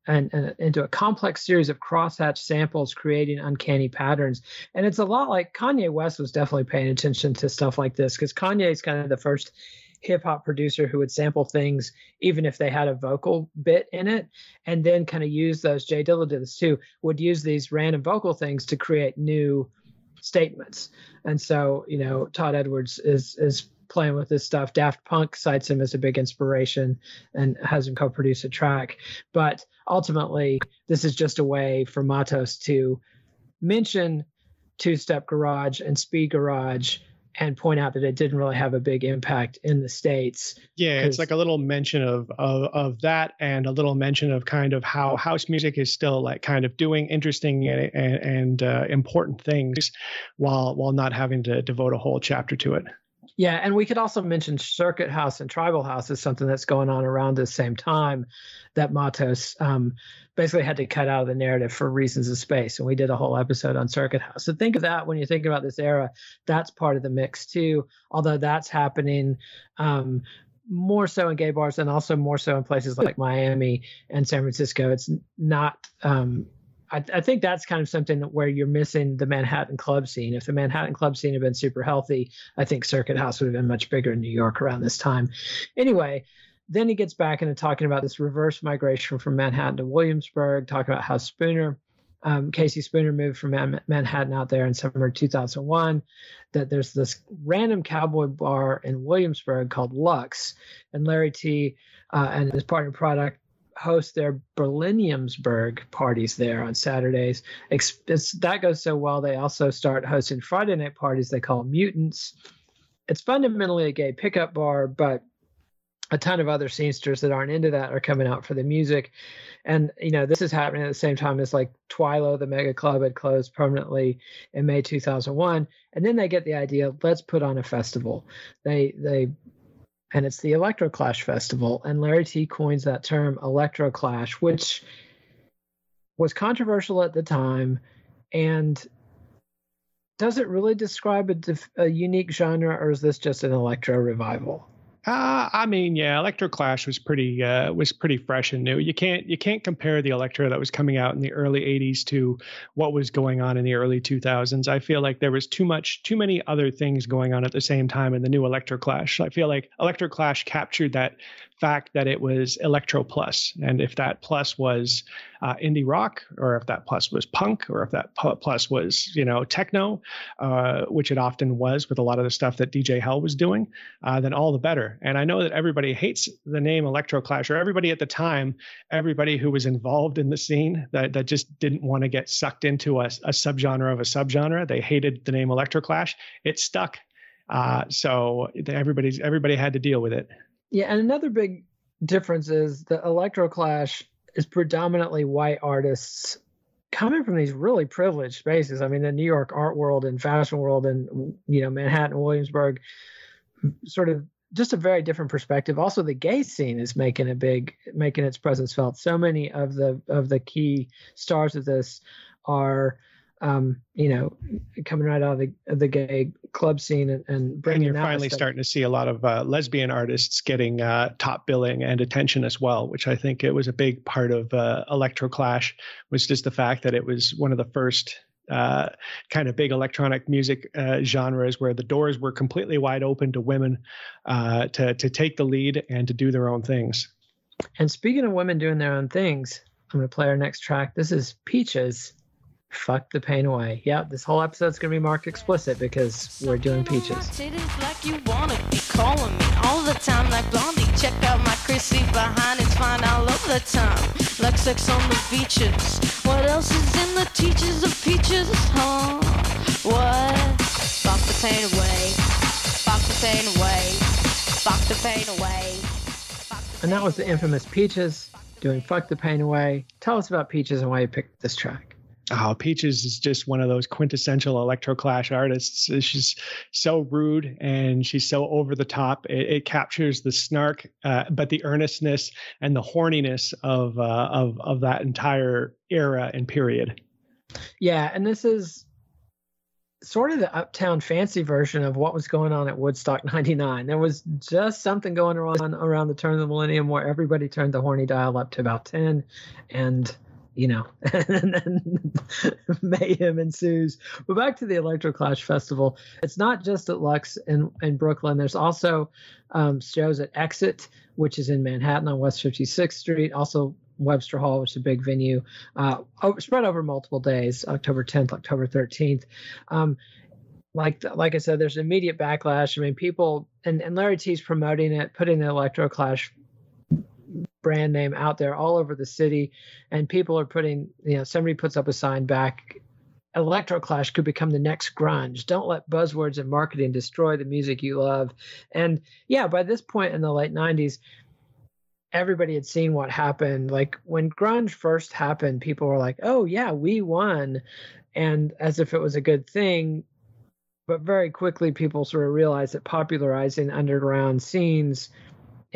[0.06, 4.42] and, and, into a complex series of crosshatch samples, creating uncanny patterns.
[4.74, 8.16] And it's a lot like Kanye West was definitely paying attention to stuff like this
[8.16, 9.52] because Kanye is kind of the first
[10.00, 14.06] hip hop producer who would sample things even if they had a vocal bit in
[14.06, 14.28] it,
[14.66, 15.84] and then kind of use those.
[15.84, 16.78] J Dilla did this too.
[17.02, 19.68] Would use these random vocal things to create new
[20.20, 20.90] statements.
[21.24, 24.72] And so, you know, Todd Edwards is is playing with this stuff.
[24.72, 26.98] Daft Punk cites him as a big inspiration
[27.34, 28.98] and has him co-produce a track.
[29.32, 33.00] But ultimately, this is just a way for Matos to
[33.60, 34.24] mention
[34.78, 36.98] Two Step Garage and Speed Garage
[37.38, 40.58] and point out that it didn't really have a big impact in the states.
[40.76, 44.44] Yeah, it's like a little mention of, of of that, and a little mention of
[44.44, 48.62] kind of how house music is still like kind of doing interesting and and, and
[48.62, 49.92] uh, important things,
[50.36, 52.84] while while not having to devote a whole chapter to it.
[53.36, 56.88] Yeah, and we could also mention Circuit House and Tribal House is something that's going
[56.88, 58.26] on around the same time
[58.74, 59.96] that Matos um,
[60.36, 62.78] basically had to cut out of the narrative for reasons of space.
[62.78, 64.46] And we did a whole episode on Circuit House.
[64.46, 66.12] So think of that when you think about this era.
[66.46, 69.36] That's part of the mix too, although that's happening
[69.76, 70.22] um,
[70.68, 74.40] more so in gay bars and also more so in places like Miami and San
[74.40, 74.92] Francisco.
[74.92, 76.46] It's not um,
[76.90, 80.34] I, I, think that's kind of something where you're missing the Manhattan club scene.
[80.34, 83.54] If the Manhattan club scene had been super healthy, I think Circuit House would have
[83.54, 85.30] been much bigger in New York around this time.
[85.76, 86.24] Anyway,
[86.68, 90.92] then he gets back into talking about this reverse migration from Manhattan to Williamsburg, talking
[90.92, 91.78] about how Spooner,
[92.22, 96.02] um, Casey Spooner moved from Man- Manhattan out there in summer 2001.
[96.52, 100.54] That there's this random cowboy bar in Williamsburg called Luxx,
[100.92, 101.76] and Larry Tee
[102.12, 103.38] uh, and his partner product
[103.76, 107.42] host their Berliniumsburg parties there on Saturdays.
[107.70, 112.34] It's, that goes so well, they also start hosting Friday night parties they call Mutants.
[113.08, 115.22] It's fundamentally a gay pickup bar, but
[116.10, 119.10] a ton of other scenesters that aren't into that are coming out for the music.
[119.64, 122.72] And, you know, this is happening at the same time as like Twilo, the mega
[122.72, 124.20] club, had closed permanently
[124.52, 125.66] in May 2001.
[125.92, 128.24] And then they get the idea, let's put on a festival.
[128.64, 129.30] They, they,
[130.12, 131.82] and it's the Electroclash Festival.
[131.84, 134.82] And Larry Tee coins that term Electroclash, which
[136.16, 137.80] was controversial at the time.
[138.32, 138.82] And
[140.18, 144.68] does it really describe a, a unique genre, or is this just an electro revival?
[145.06, 148.78] Uh, I mean, yeah, Electroclash was pretty uh, was pretty fresh and new.
[148.78, 152.04] You can't you can't compare the electro that was coming out in the early '80s
[152.06, 152.38] to
[152.74, 154.66] what was going on in the early 2000s.
[154.66, 157.60] I feel like there was too much too many other things going on at the
[157.60, 159.24] same time in the new Electroclash.
[159.24, 161.14] I feel like Electroclash captured that
[161.60, 165.04] fact that it was electro plus, and if that plus was
[165.42, 169.24] uh, indie rock, or if that plus was punk, or if that plus was you
[169.24, 170.00] know techno,
[170.38, 173.34] uh, which it often was with a lot of the stuff that DJ Hell was
[173.34, 173.66] doing,
[174.02, 174.98] uh, then all the better.
[175.02, 178.54] And I know that everybody hates the name Electroclash, or everybody at the time,
[178.90, 182.64] everybody who was involved in the scene that that just didn't want to get sucked
[182.64, 184.66] into a, a subgenre of a subgenre.
[184.66, 186.14] They hated the name Electroclash.
[186.44, 186.98] It stuck.
[187.48, 190.28] Uh, so everybody's everybody had to deal with it.
[190.70, 191.64] Yeah, and another big
[192.04, 194.02] difference is the Electroclash
[194.34, 196.38] is predominantly white artists
[196.92, 198.82] coming from these really privileged spaces.
[198.82, 202.80] I mean, the New York art world and fashion world, and you know, Manhattan, Williamsburg,
[203.84, 205.78] sort of just a very different perspective.
[205.78, 208.96] Also, the gay scene is making a big, making its presence felt.
[208.96, 212.00] So many of the of the key stars of this
[212.44, 212.98] are
[213.40, 214.36] um, you know,
[214.84, 217.88] coming right out of the, the gay club scene and, and bringing.
[217.88, 221.46] And you're finally starting to see a lot of uh, lesbian artists getting uh, top
[221.46, 224.84] billing and attention as well, which I think it was a big part of uh,
[224.90, 225.72] Electroclash
[226.10, 228.18] was just the fact that it was one of the first
[228.50, 228.88] uh,
[229.28, 233.40] kind of big electronic music uh, genres where the doors were completely wide open to
[233.40, 233.78] women
[234.24, 237.12] uh, to to take the lead and to do their own things.
[237.78, 239.60] And speaking of women doing their own things,
[239.92, 240.94] I'm going to play our next track.
[240.94, 242.12] This is Peaches
[242.70, 243.82] Fuck the pain away.
[243.84, 247.38] Yeah, this whole episode's gonna be marked explicit because we're doing peaches.
[247.80, 250.86] Like you wanna be calling me all the time like Blondie.
[250.96, 254.10] Check out my Chrissy behind, it's fine all of the time.
[254.40, 255.98] Like sex on the beaches.
[256.24, 259.20] What else is in the teachers of peaches, huh?
[259.88, 260.60] What?
[260.60, 262.12] Fuck the pain away.
[262.84, 264.16] Fuck the pain away.
[264.62, 265.76] Fuck the pain away.
[266.48, 269.86] The And that was the infamous Peaches doing Fuck the Pain Away.
[270.00, 271.95] Tell us about Peaches and why you picked this track.
[272.32, 275.84] Oh, Peaches is just one of those quintessential electroclash artists.
[276.04, 276.34] She's
[276.72, 279.26] so rude and she's so over the top.
[279.26, 284.60] It, it captures the snark, uh, but the earnestness and the horniness of uh, of
[284.60, 287.00] of that entire era and period.
[287.80, 288.86] Yeah, and this is
[290.02, 293.86] sort of the uptown fancy version of what was going on at Woodstock 99.
[293.86, 297.72] There was just something going on around the turn of the millennium where everybody turned
[297.72, 299.24] the horny dial up to about 10
[299.70, 300.16] and
[300.56, 302.12] you know, and then
[302.82, 303.98] mayhem ensues.
[304.26, 305.98] But back to the Electro Clash Festival.
[306.22, 308.38] It's not just at Luxx in, in Brooklyn.
[308.38, 309.10] There's also
[309.50, 313.32] um, shows at Exit, which is in Manhattan on West 56th Street.
[313.32, 315.42] Also Webster Hall, which is a big venue,
[315.76, 315.98] uh,
[316.38, 319.24] spread over multiple days, October 10th, October 13th.
[319.68, 319.98] Um,
[320.74, 322.76] like like I said, there's immediate backlash.
[322.76, 326.34] I mean, people and, and Larry Tee's promoting it, putting the Electro Clash
[327.66, 329.50] brand name out there all over the city,
[329.90, 332.80] and people are putting, you know, somebody puts up a sign back.
[333.36, 335.46] Electroclash could become the next grunge.
[335.46, 338.30] Don't let buzzwords and marketing destroy the music you love.
[338.70, 340.98] And yeah, by this point in the late 90s,
[342.12, 343.72] everybody had seen what happened.
[343.72, 347.62] Like when grunge first happened, people were like, "Oh yeah, we won,"
[348.14, 350.04] and as if it was a good thing.
[350.86, 355.10] But very quickly, people sort of realized that popularizing underground scenes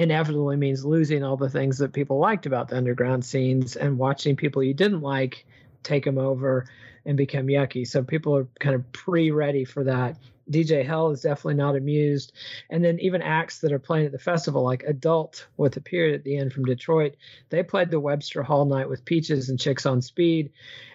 [0.01, 4.35] inevitably means losing all the things that people liked about the underground scenes and watching
[4.35, 5.45] people you didn't like
[5.83, 6.67] take them over
[7.05, 7.87] and become yucky.
[7.87, 10.17] So people are kind of pre-ready for that.
[10.51, 12.33] DJ Hell is definitely not amused.
[12.71, 16.15] And then even acts that are playing at the festival, like Adult with a period
[16.15, 17.17] at the end from Detroit,
[17.51, 20.51] they played the Webster Hall night with Peaches and Chicks on Speed,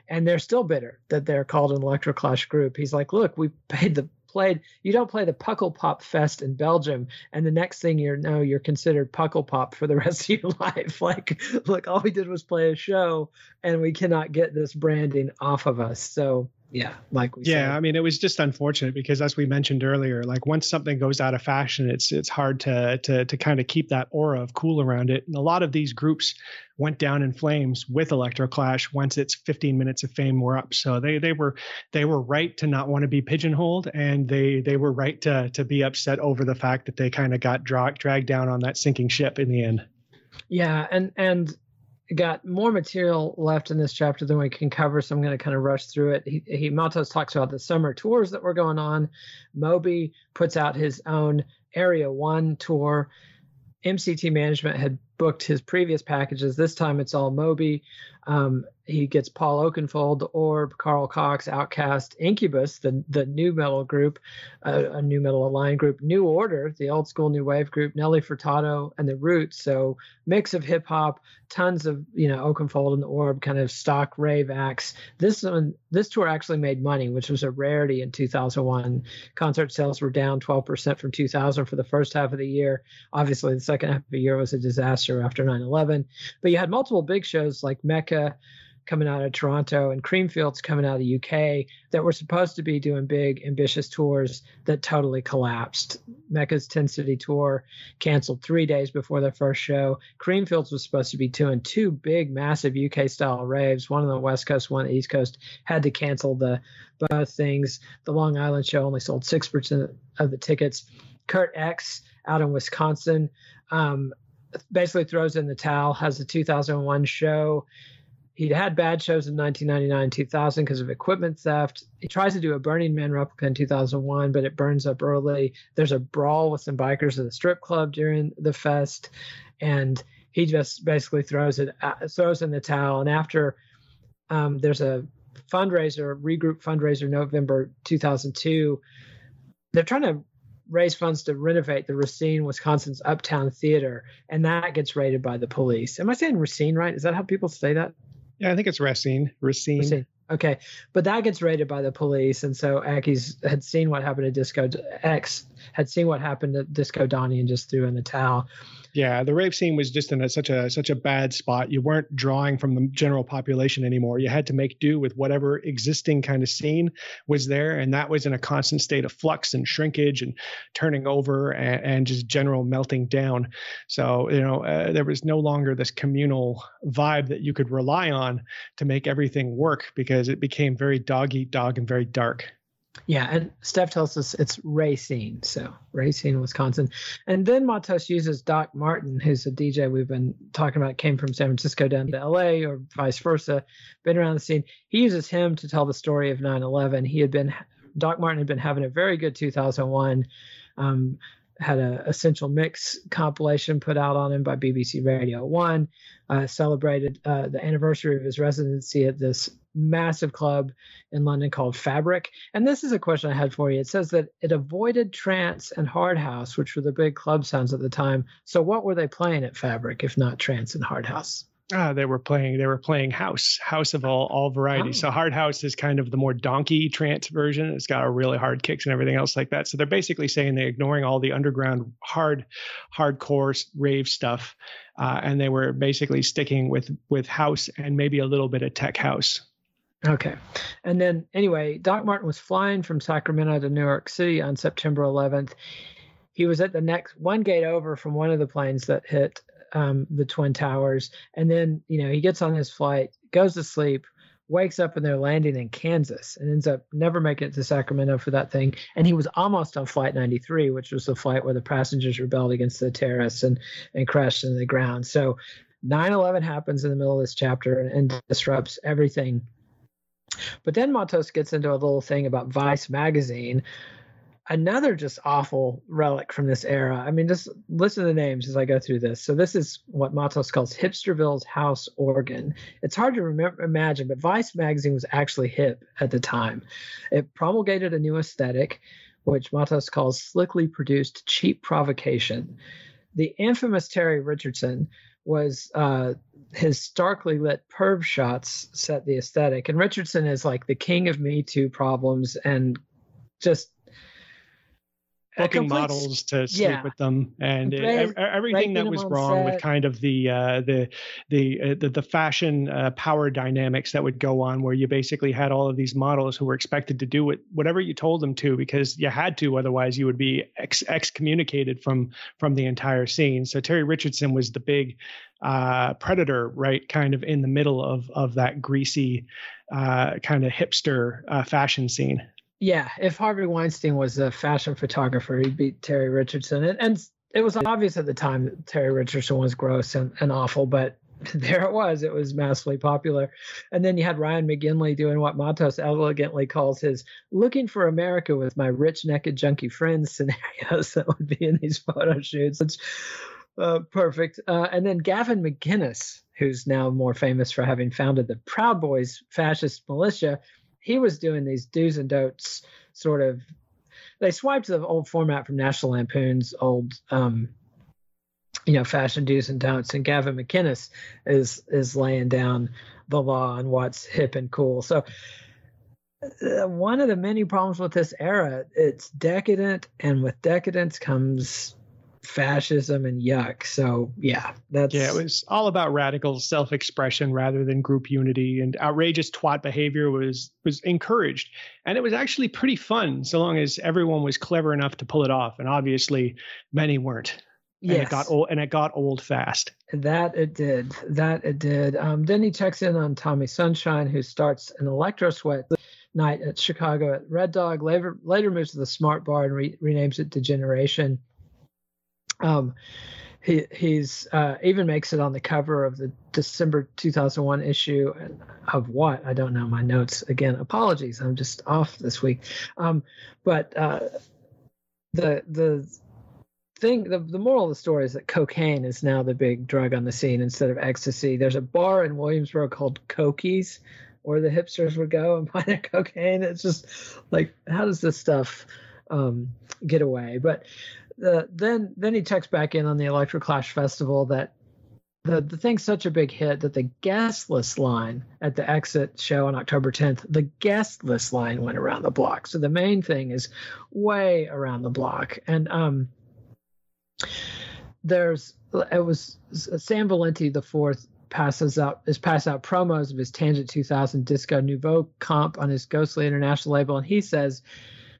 [0.09, 2.75] and they're still bitter that they're called an Electro Clash group.
[2.75, 7.07] He's like, look, we paid the played you don't play the Pukkelpop Fest in Belgium,
[7.31, 11.01] and the next thing you know, you're considered Pukkelpop for the rest of your life.
[11.01, 13.29] Like, look, all we did was play a show,
[13.63, 16.01] and we cannot get this branding off of us.
[16.01, 19.81] So yeah, like we Yeah, I mean, it was just unfortunate because, as we mentioned
[19.81, 23.61] earlier, like once something goes out of fashion, it's it's hard to to to kind
[23.61, 25.25] of keep that aura of cool around it.
[25.25, 26.35] And a lot of these groups
[26.77, 30.73] went down in flames with Electroclash once its 15 minutes of fame were up.
[30.73, 31.55] So they they were
[31.93, 35.49] they were right to not want to be pigeonholed, and they they were right to
[35.51, 38.59] to be upset over the fact that they kind of got dra- dragged down on
[38.59, 39.85] that sinking ship in the end.
[40.49, 41.55] Yeah, and and
[42.13, 45.43] got more material left in this chapter than we can cover, so I'm going to
[45.43, 46.23] kind of rush through it.
[46.27, 49.09] He, he Matos talks about the summer tours that were going on.
[49.55, 51.43] Moby puts out his own
[51.73, 53.09] Area One tour.
[53.83, 56.55] MCT Management had booked his previous packages.
[56.55, 57.83] This time it's all Moby.
[58.27, 63.83] Um, he gets Paul Oakenfold, The Orb, Carl Cox, Outkast, Incubus, the the new metal
[63.83, 64.19] group,
[64.65, 68.21] uh, a new metal aligned group, New Order, the old school new wave group, Nelly
[68.21, 69.61] Furtado, and the Roots.
[69.61, 69.97] So
[70.27, 71.19] mix of hip hop,
[71.49, 74.93] tons of you know Oakenfold and the Orb, kind of stock rave acts.
[75.17, 79.03] This one, this tour actually made money, which was a rarity in 2001.
[79.33, 82.83] Concert sales were down 12% from 2000 for the first half of the year.
[83.13, 86.05] Obviously, the second half of the year was a disaster after 9/11.
[86.43, 88.14] But you had multiple big shows like Mecca
[88.85, 92.63] coming out of Toronto and Creamfields coming out of the UK that were supposed to
[92.63, 95.97] be doing big, ambitious tours that totally collapsed.
[96.29, 97.63] Mecca's 10 city tour
[97.99, 99.99] canceled three days before their first show.
[100.19, 104.19] Creamfields was supposed to be doing two big, massive UK style raves, one on the
[104.19, 106.61] West Coast, one on the East Coast, had to cancel the
[107.09, 107.79] both things.
[108.03, 110.85] The Long Island show only sold 6% of the tickets.
[111.27, 113.29] Kurt Eckes out in Wisconsin
[113.71, 114.13] um,
[114.71, 117.65] basically throws in the towel, has the 2001 show
[118.35, 121.85] He'd had bad shows in 1999 2000 because of equipment theft.
[121.99, 125.53] He tries to do a Burning Man replica in 2001, but it burns up early.
[125.75, 129.09] There's a brawl with some bikers at the strip club during the fest,
[129.61, 132.99] and he just basically throws it uh, throws in the towel.
[132.99, 133.55] And after
[134.29, 135.05] um, there's a
[135.51, 138.81] fundraiser, regroup fundraiser, November 2002.
[139.71, 140.23] They're trying to
[140.69, 145.47] raise funds to renovate the Racine, Wisconsin's Uptown Theater, and that gets raided by the
[145.47, 145.99] police.
[145.99, 146.93] Am I saying Racine right?
[146.93, 147.93] Is that how people say that?
[148.39, 149.31] Yeah, I think it's Racine.
[149.41, 149.79] Racine.
[149.79, 150.05] Racine.
[150.29, 150.57] Okay,
[150.91, 154.31] but that gets raided by the police, and so Aki's had seen what happened to
[154.31, 154.67] Disco
[155.03, 158.47] X had seen what happened to Disco Donnie and just threw in the towel.
[158.95, 161.69] Yeah, the rave scene was just in a, such a such a bad spot.
[161.69, 164.19] You weren't drawing from the general population anymore.
[164.19, 166.91] You had to make do with whatever existing kind of scene
[167.27, 170.33] was there, and that was in a constant state of flux and shrinkage and
[170.73, 173.49] turning over and, and just general melting down.
[173.87, 178.11] So you know uh, there was no longer this communal vibe that you could rely
[178.11, 178.43] on
[178.77, 182.49] to make everything work because it became very dog eat dog and very dark.
[183.07, 186.89] Yeah, and Steph tells us it's Racine, so Racine, Wisconsin.
[187.27, 191.33] And then Matos uses Doc Martin, who's a DJ we've been talking about, came from
[191.33, 193.63] San Francisco down to LA or vice versa,
[194.03, 194.63] been around the scene.
[194.89, 197.05] He uses him to tell the story of 9 11.
[197.05, 197.53] He had been,
[197.97, 200.25] Doc Martin had been having a very good 2001.
[200.77, 201.19] Um,
[201.59, 205.87] had a essential mix compilation put out on him by BBC Radio One.
[206.29, 210.71] Uh, celebrated uh, the anniversary of his residency at this massive club
[211.11, 212.31] in London called Fabric.
[212.53, 213.79] And this is a question I had for you.
[213.79, 217.73] It says that it avoided trance and hard house, which were the big club sounds
[217.73, 218.25] at the time.
[218.45, 221.45] So what were they playing at Fabric if not trance and hard house?
[221.73, 222.59] Ah, they were playing.
[222.59, 224.99] They were playing house, house of all all varieties.
[224.99, 225.07] Oh.
[225.07, 227.71] So hard house is kind of the more donkey trance version.
[227.73, 229.67] It's got a really hard kicks and everything else like that.
[229.67, 232.45] So they're basically saying they're ignoring all the underground hard,
[232.95, 234.55] hardcore rave stuff,
[234.99, 238.75] uh, and they were basically sticking with with house and maybe a little bit of
[238.75, 239.41] tech house.
[240.07, 240.35] Okay.
[240.83, 245.03] And then, anyway, Doc Martin was flying from Sacramento to New York City on September
[245.03, 245.53] 11th.
[246.33, 249.41] He was at the next one gate over from one of the planes that hit
[249.73, 251.11] um, the Twin Towers.
[251.33, 254.05] And then, you know, he gets on his flight, goes to sleep,
[254.47, 258.17] wakes up, and they're landing in Kansas and ends up never making it to Sacramento
[258.17, 258.75] for that thing.
[258.95, 262.51] And he was almost on Flight 93, which was the flight where the passengers rebelled
[262.51, 263.59] against the terrorists and,
[263.93, 265.07] and crashed into the ground.
[265.07, 265.37] So
[265.83, 269.41] 9 11 happens in the middle of this chapter and, and disrupts everything
[270.63, 273.63] but then Matos gets into a little thing about Vice magazine,
[274.47, 276.97] another just awful relic from this era.
[276.97, 279.21] I mean, just listen to the names as I go through this.
[279.21, 282.53] So this is what Matos calls Hipsterville's house organ.
[282.81, 286.61] It's hard to remember, imagine, but Vice magazine was actually hip at the time.
[287.11, 288.81] It promulgated a new aesthetic,
[289.23, 292.57] which Matos calls slickly produced cheap provocation.
[293.15, 294.89] The infamous Terry Richardson
[295.23, 296.13] was uh,
[296.53, 299.69] his starkly lit perv shots set the aesthetic.
[299.69, 302.79] And Richardson is like the king of Me Too problems and
[303.41, 303.69] just
[305.37, 306.83] booking models to sleep yeah.
[306.83, 309.45] with them and it, everything that was wrong set.
[309.45, 310.89] with kind of the uh, the
[311.29, 315.31] the, uh, the, the fashion uh, power dynamics that would go on where you basically
[315.31, 318.33] had all of these models who were expected to do it whatever you told them
[318.35, 323.05] to because you had to otherwise you would be ex- excommunicated from from the entire
[323.05, 324.97] scene so Terry Richardson was the big
[325.41, 329.25] uh, predator right kind of in the middle of of that greasy
[329.71, 332.25] uh, kind of hipster uh, fashion scene
[332.59, 336.63] yeah, if Harvey Weinstein was a fashion photographer, he'd beat Terry Richardson.
[336.63, 340.31] And, and it was obvious at the time that Terry Richardson was gross and, and
[340.31, 340.97] awful, but
[341.33, 342.03] there it was.
[342.03, 343.31] It was massively popular.
[343.71, 348.35] And then you had Ryan McGinley doing what Matos elegantly calls his looking for America
[348.35, 352.61] with my rich, naked, junkie friends scenarios that would be in these photo shoots.
[352.61, 352.77] It's
[353.57, 354.39] uh, perfect.
[354.47, 359.23] Uh, and then Gavin McInnes, who's now more famous for having founded the Proud Boys
[359.29, 360.39] fascist militia,
[360.85, 362.61] he was doing these do's and don'ts
[362.93, 363.41] sort of
[364.19, 367.49] they swiped the old format from National Lampoon's old um,
[368.65, 370.89] you know fashion do's and don'ts and Gavin McInnes
[371.25, 372.69] is is laying down
[373.09, 374.83] the law on what's hip and cool.
[374.83, 375.03] So
[376.23, 381.75] uh, one of the many problems with this era it's decadent and with decadence comes
[382.25, 383.65] fascism and yuck.
[383.65, 385.09] So yeah, that's yeah.
[385.09, 390.51] It was all about radical self-expression rather than group unity, and outrageous twat behavior was
[390.63, 391.49] was encouraged,
[391.85, 395.23] and it was actually pretty fun so long as everyone was clever enough to pull
[395.23, 395.59] it off.
[395.59, 396.35] And obviously,
[396.73, 397.37] many weren't.
[397.81, 398.07] And yes.
[398.07, 399.73] it got old and it got old fast.
[399.93, 400.95] That it did.
[401.09, 401.95] That it did.
[401.95, 405.69] Um, then he checks in on Tommy Sunshine, who starts an electro sweat
[406.15, 407.83] night at Chicago at Red Dog.
[407.83, 411.19] Later, later moves to the Smart Bar and re- renames it Degeneration.
[412.39, 412.75] Um,
[413.45, 418.11] he he's uh, even makes it on the cover of the December 2001 issue
[418.73, 420.55] of what I don't know my notes again.
[420.55, 422.41] Apologies, I'm just off this week.
[422.75, 423.03] Um,
[423.43, 423.99] but uh,
[425.13, 425.87] the the
[426.79, 429.93] thing the, the moral of the story is that cocaine is now the big drug
[429.93, 431.37] on the scene instead of ecstasy.
[431.37, 433.79] There's a bar in Williamsburg called Cokies
[434.23, 436.41] where the hipsters would go and buy their cocaine.
[436.41, 436.87] It's just
[437.29, 438.65] like how does this stuff
[439.11, 439.49] um,
[439.85, 440.39] get away?
[440.39, 440.63] But
[441.23, 444.53] uh, then then he checks back in on the Electroclash Festival that
[445.25, 449.19] the, the thing's such a big hit that the guest list line at the exit
[449.19, 452.45] show on October 10th, the guest list line went around the block.
[452.45, 453.49] So the main thing is
[453.91, 455.39] way around the block.
[455.47, 456.09] And um,
[458.03, 458.53] there's
[458.91, 463.69] it was Sam Valenti the fourth passes out is pass out promos of his Tangent
[463.69, 467.63] 2000 Disco Nouveau comp on his Ghostly International label, and he says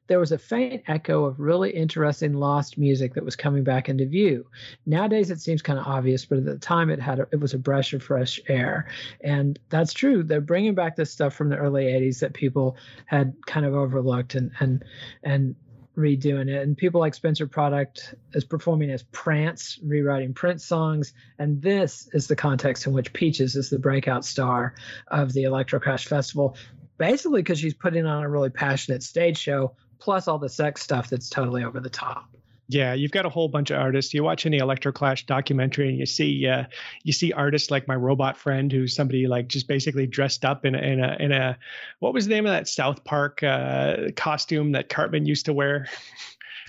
[0.07, 4.05] there was a faint echo of really interesting lost music that was coming back into
[4.05, 4.45] view.
[4.85, 7.53] Nowadays, it seems kind of obvious, but at the time, it had a, it was
[7.53, 8.87] a breath of fresh air,
[9.21, 10.23] and that's true.
[10.23, 14.35] They're bringing back this stuff from the early '80s that people had kind of overlooked
[14.35, 14.83] and and
[15.23, 15.55] and
[15.97, 16.61] redoing it.
[16.61, 21.13] And people like Spencer Product is performing as Prance, rewriting Prince songs.
[21.39, 24.75] And this is the context in which Peaches is the breakout star
[25.07, 26.57] of the Electro Clash Festival,
[26.97, 31.09] basically because she's putting on a really passionate stage show plus all the sex stuff
[31.09, 32.29] that's totally over the top.
[32.67, 34.13] Yeah, you've got a whole bunch of artists.
[34.13, 36.63] You watch any Electroclash documentary, and you see uh,
[37.03, 40.73] you see artists like my robot friend, who's somebody like just basically dressed up in
[40.73, 41.59] a in a in a
[41.99, 45.87] what was the name of that South Park uh, costume that Cartman used to wear?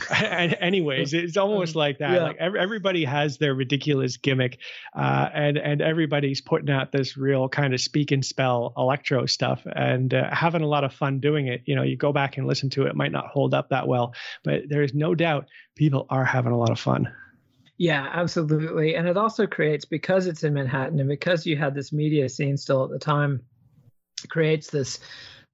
[0.60, 2.22] anyways it's almost um, like that yeah.
[2.22, 4.58] like every, everybody has their ridiculous gimmick
[4.94, 9.62] uh, and and everybody's putting out this real kind of speak and spell electro stuff
[9.74, 12.46] and uh, having a lot of fun doing it you know you go back and
[12.46, 16.06] listen to it, it might not hold up that well but there's no doubt people
[16.10, 17.10] are having a lot of fun
[17.78, 18.94] yeah, absolutely.
[18.96, 22.56] And it also creates, because it's in Manhattan and because you had this media scene
[22.56, 23.42] still at the time,
[24.28, 24.98] creates this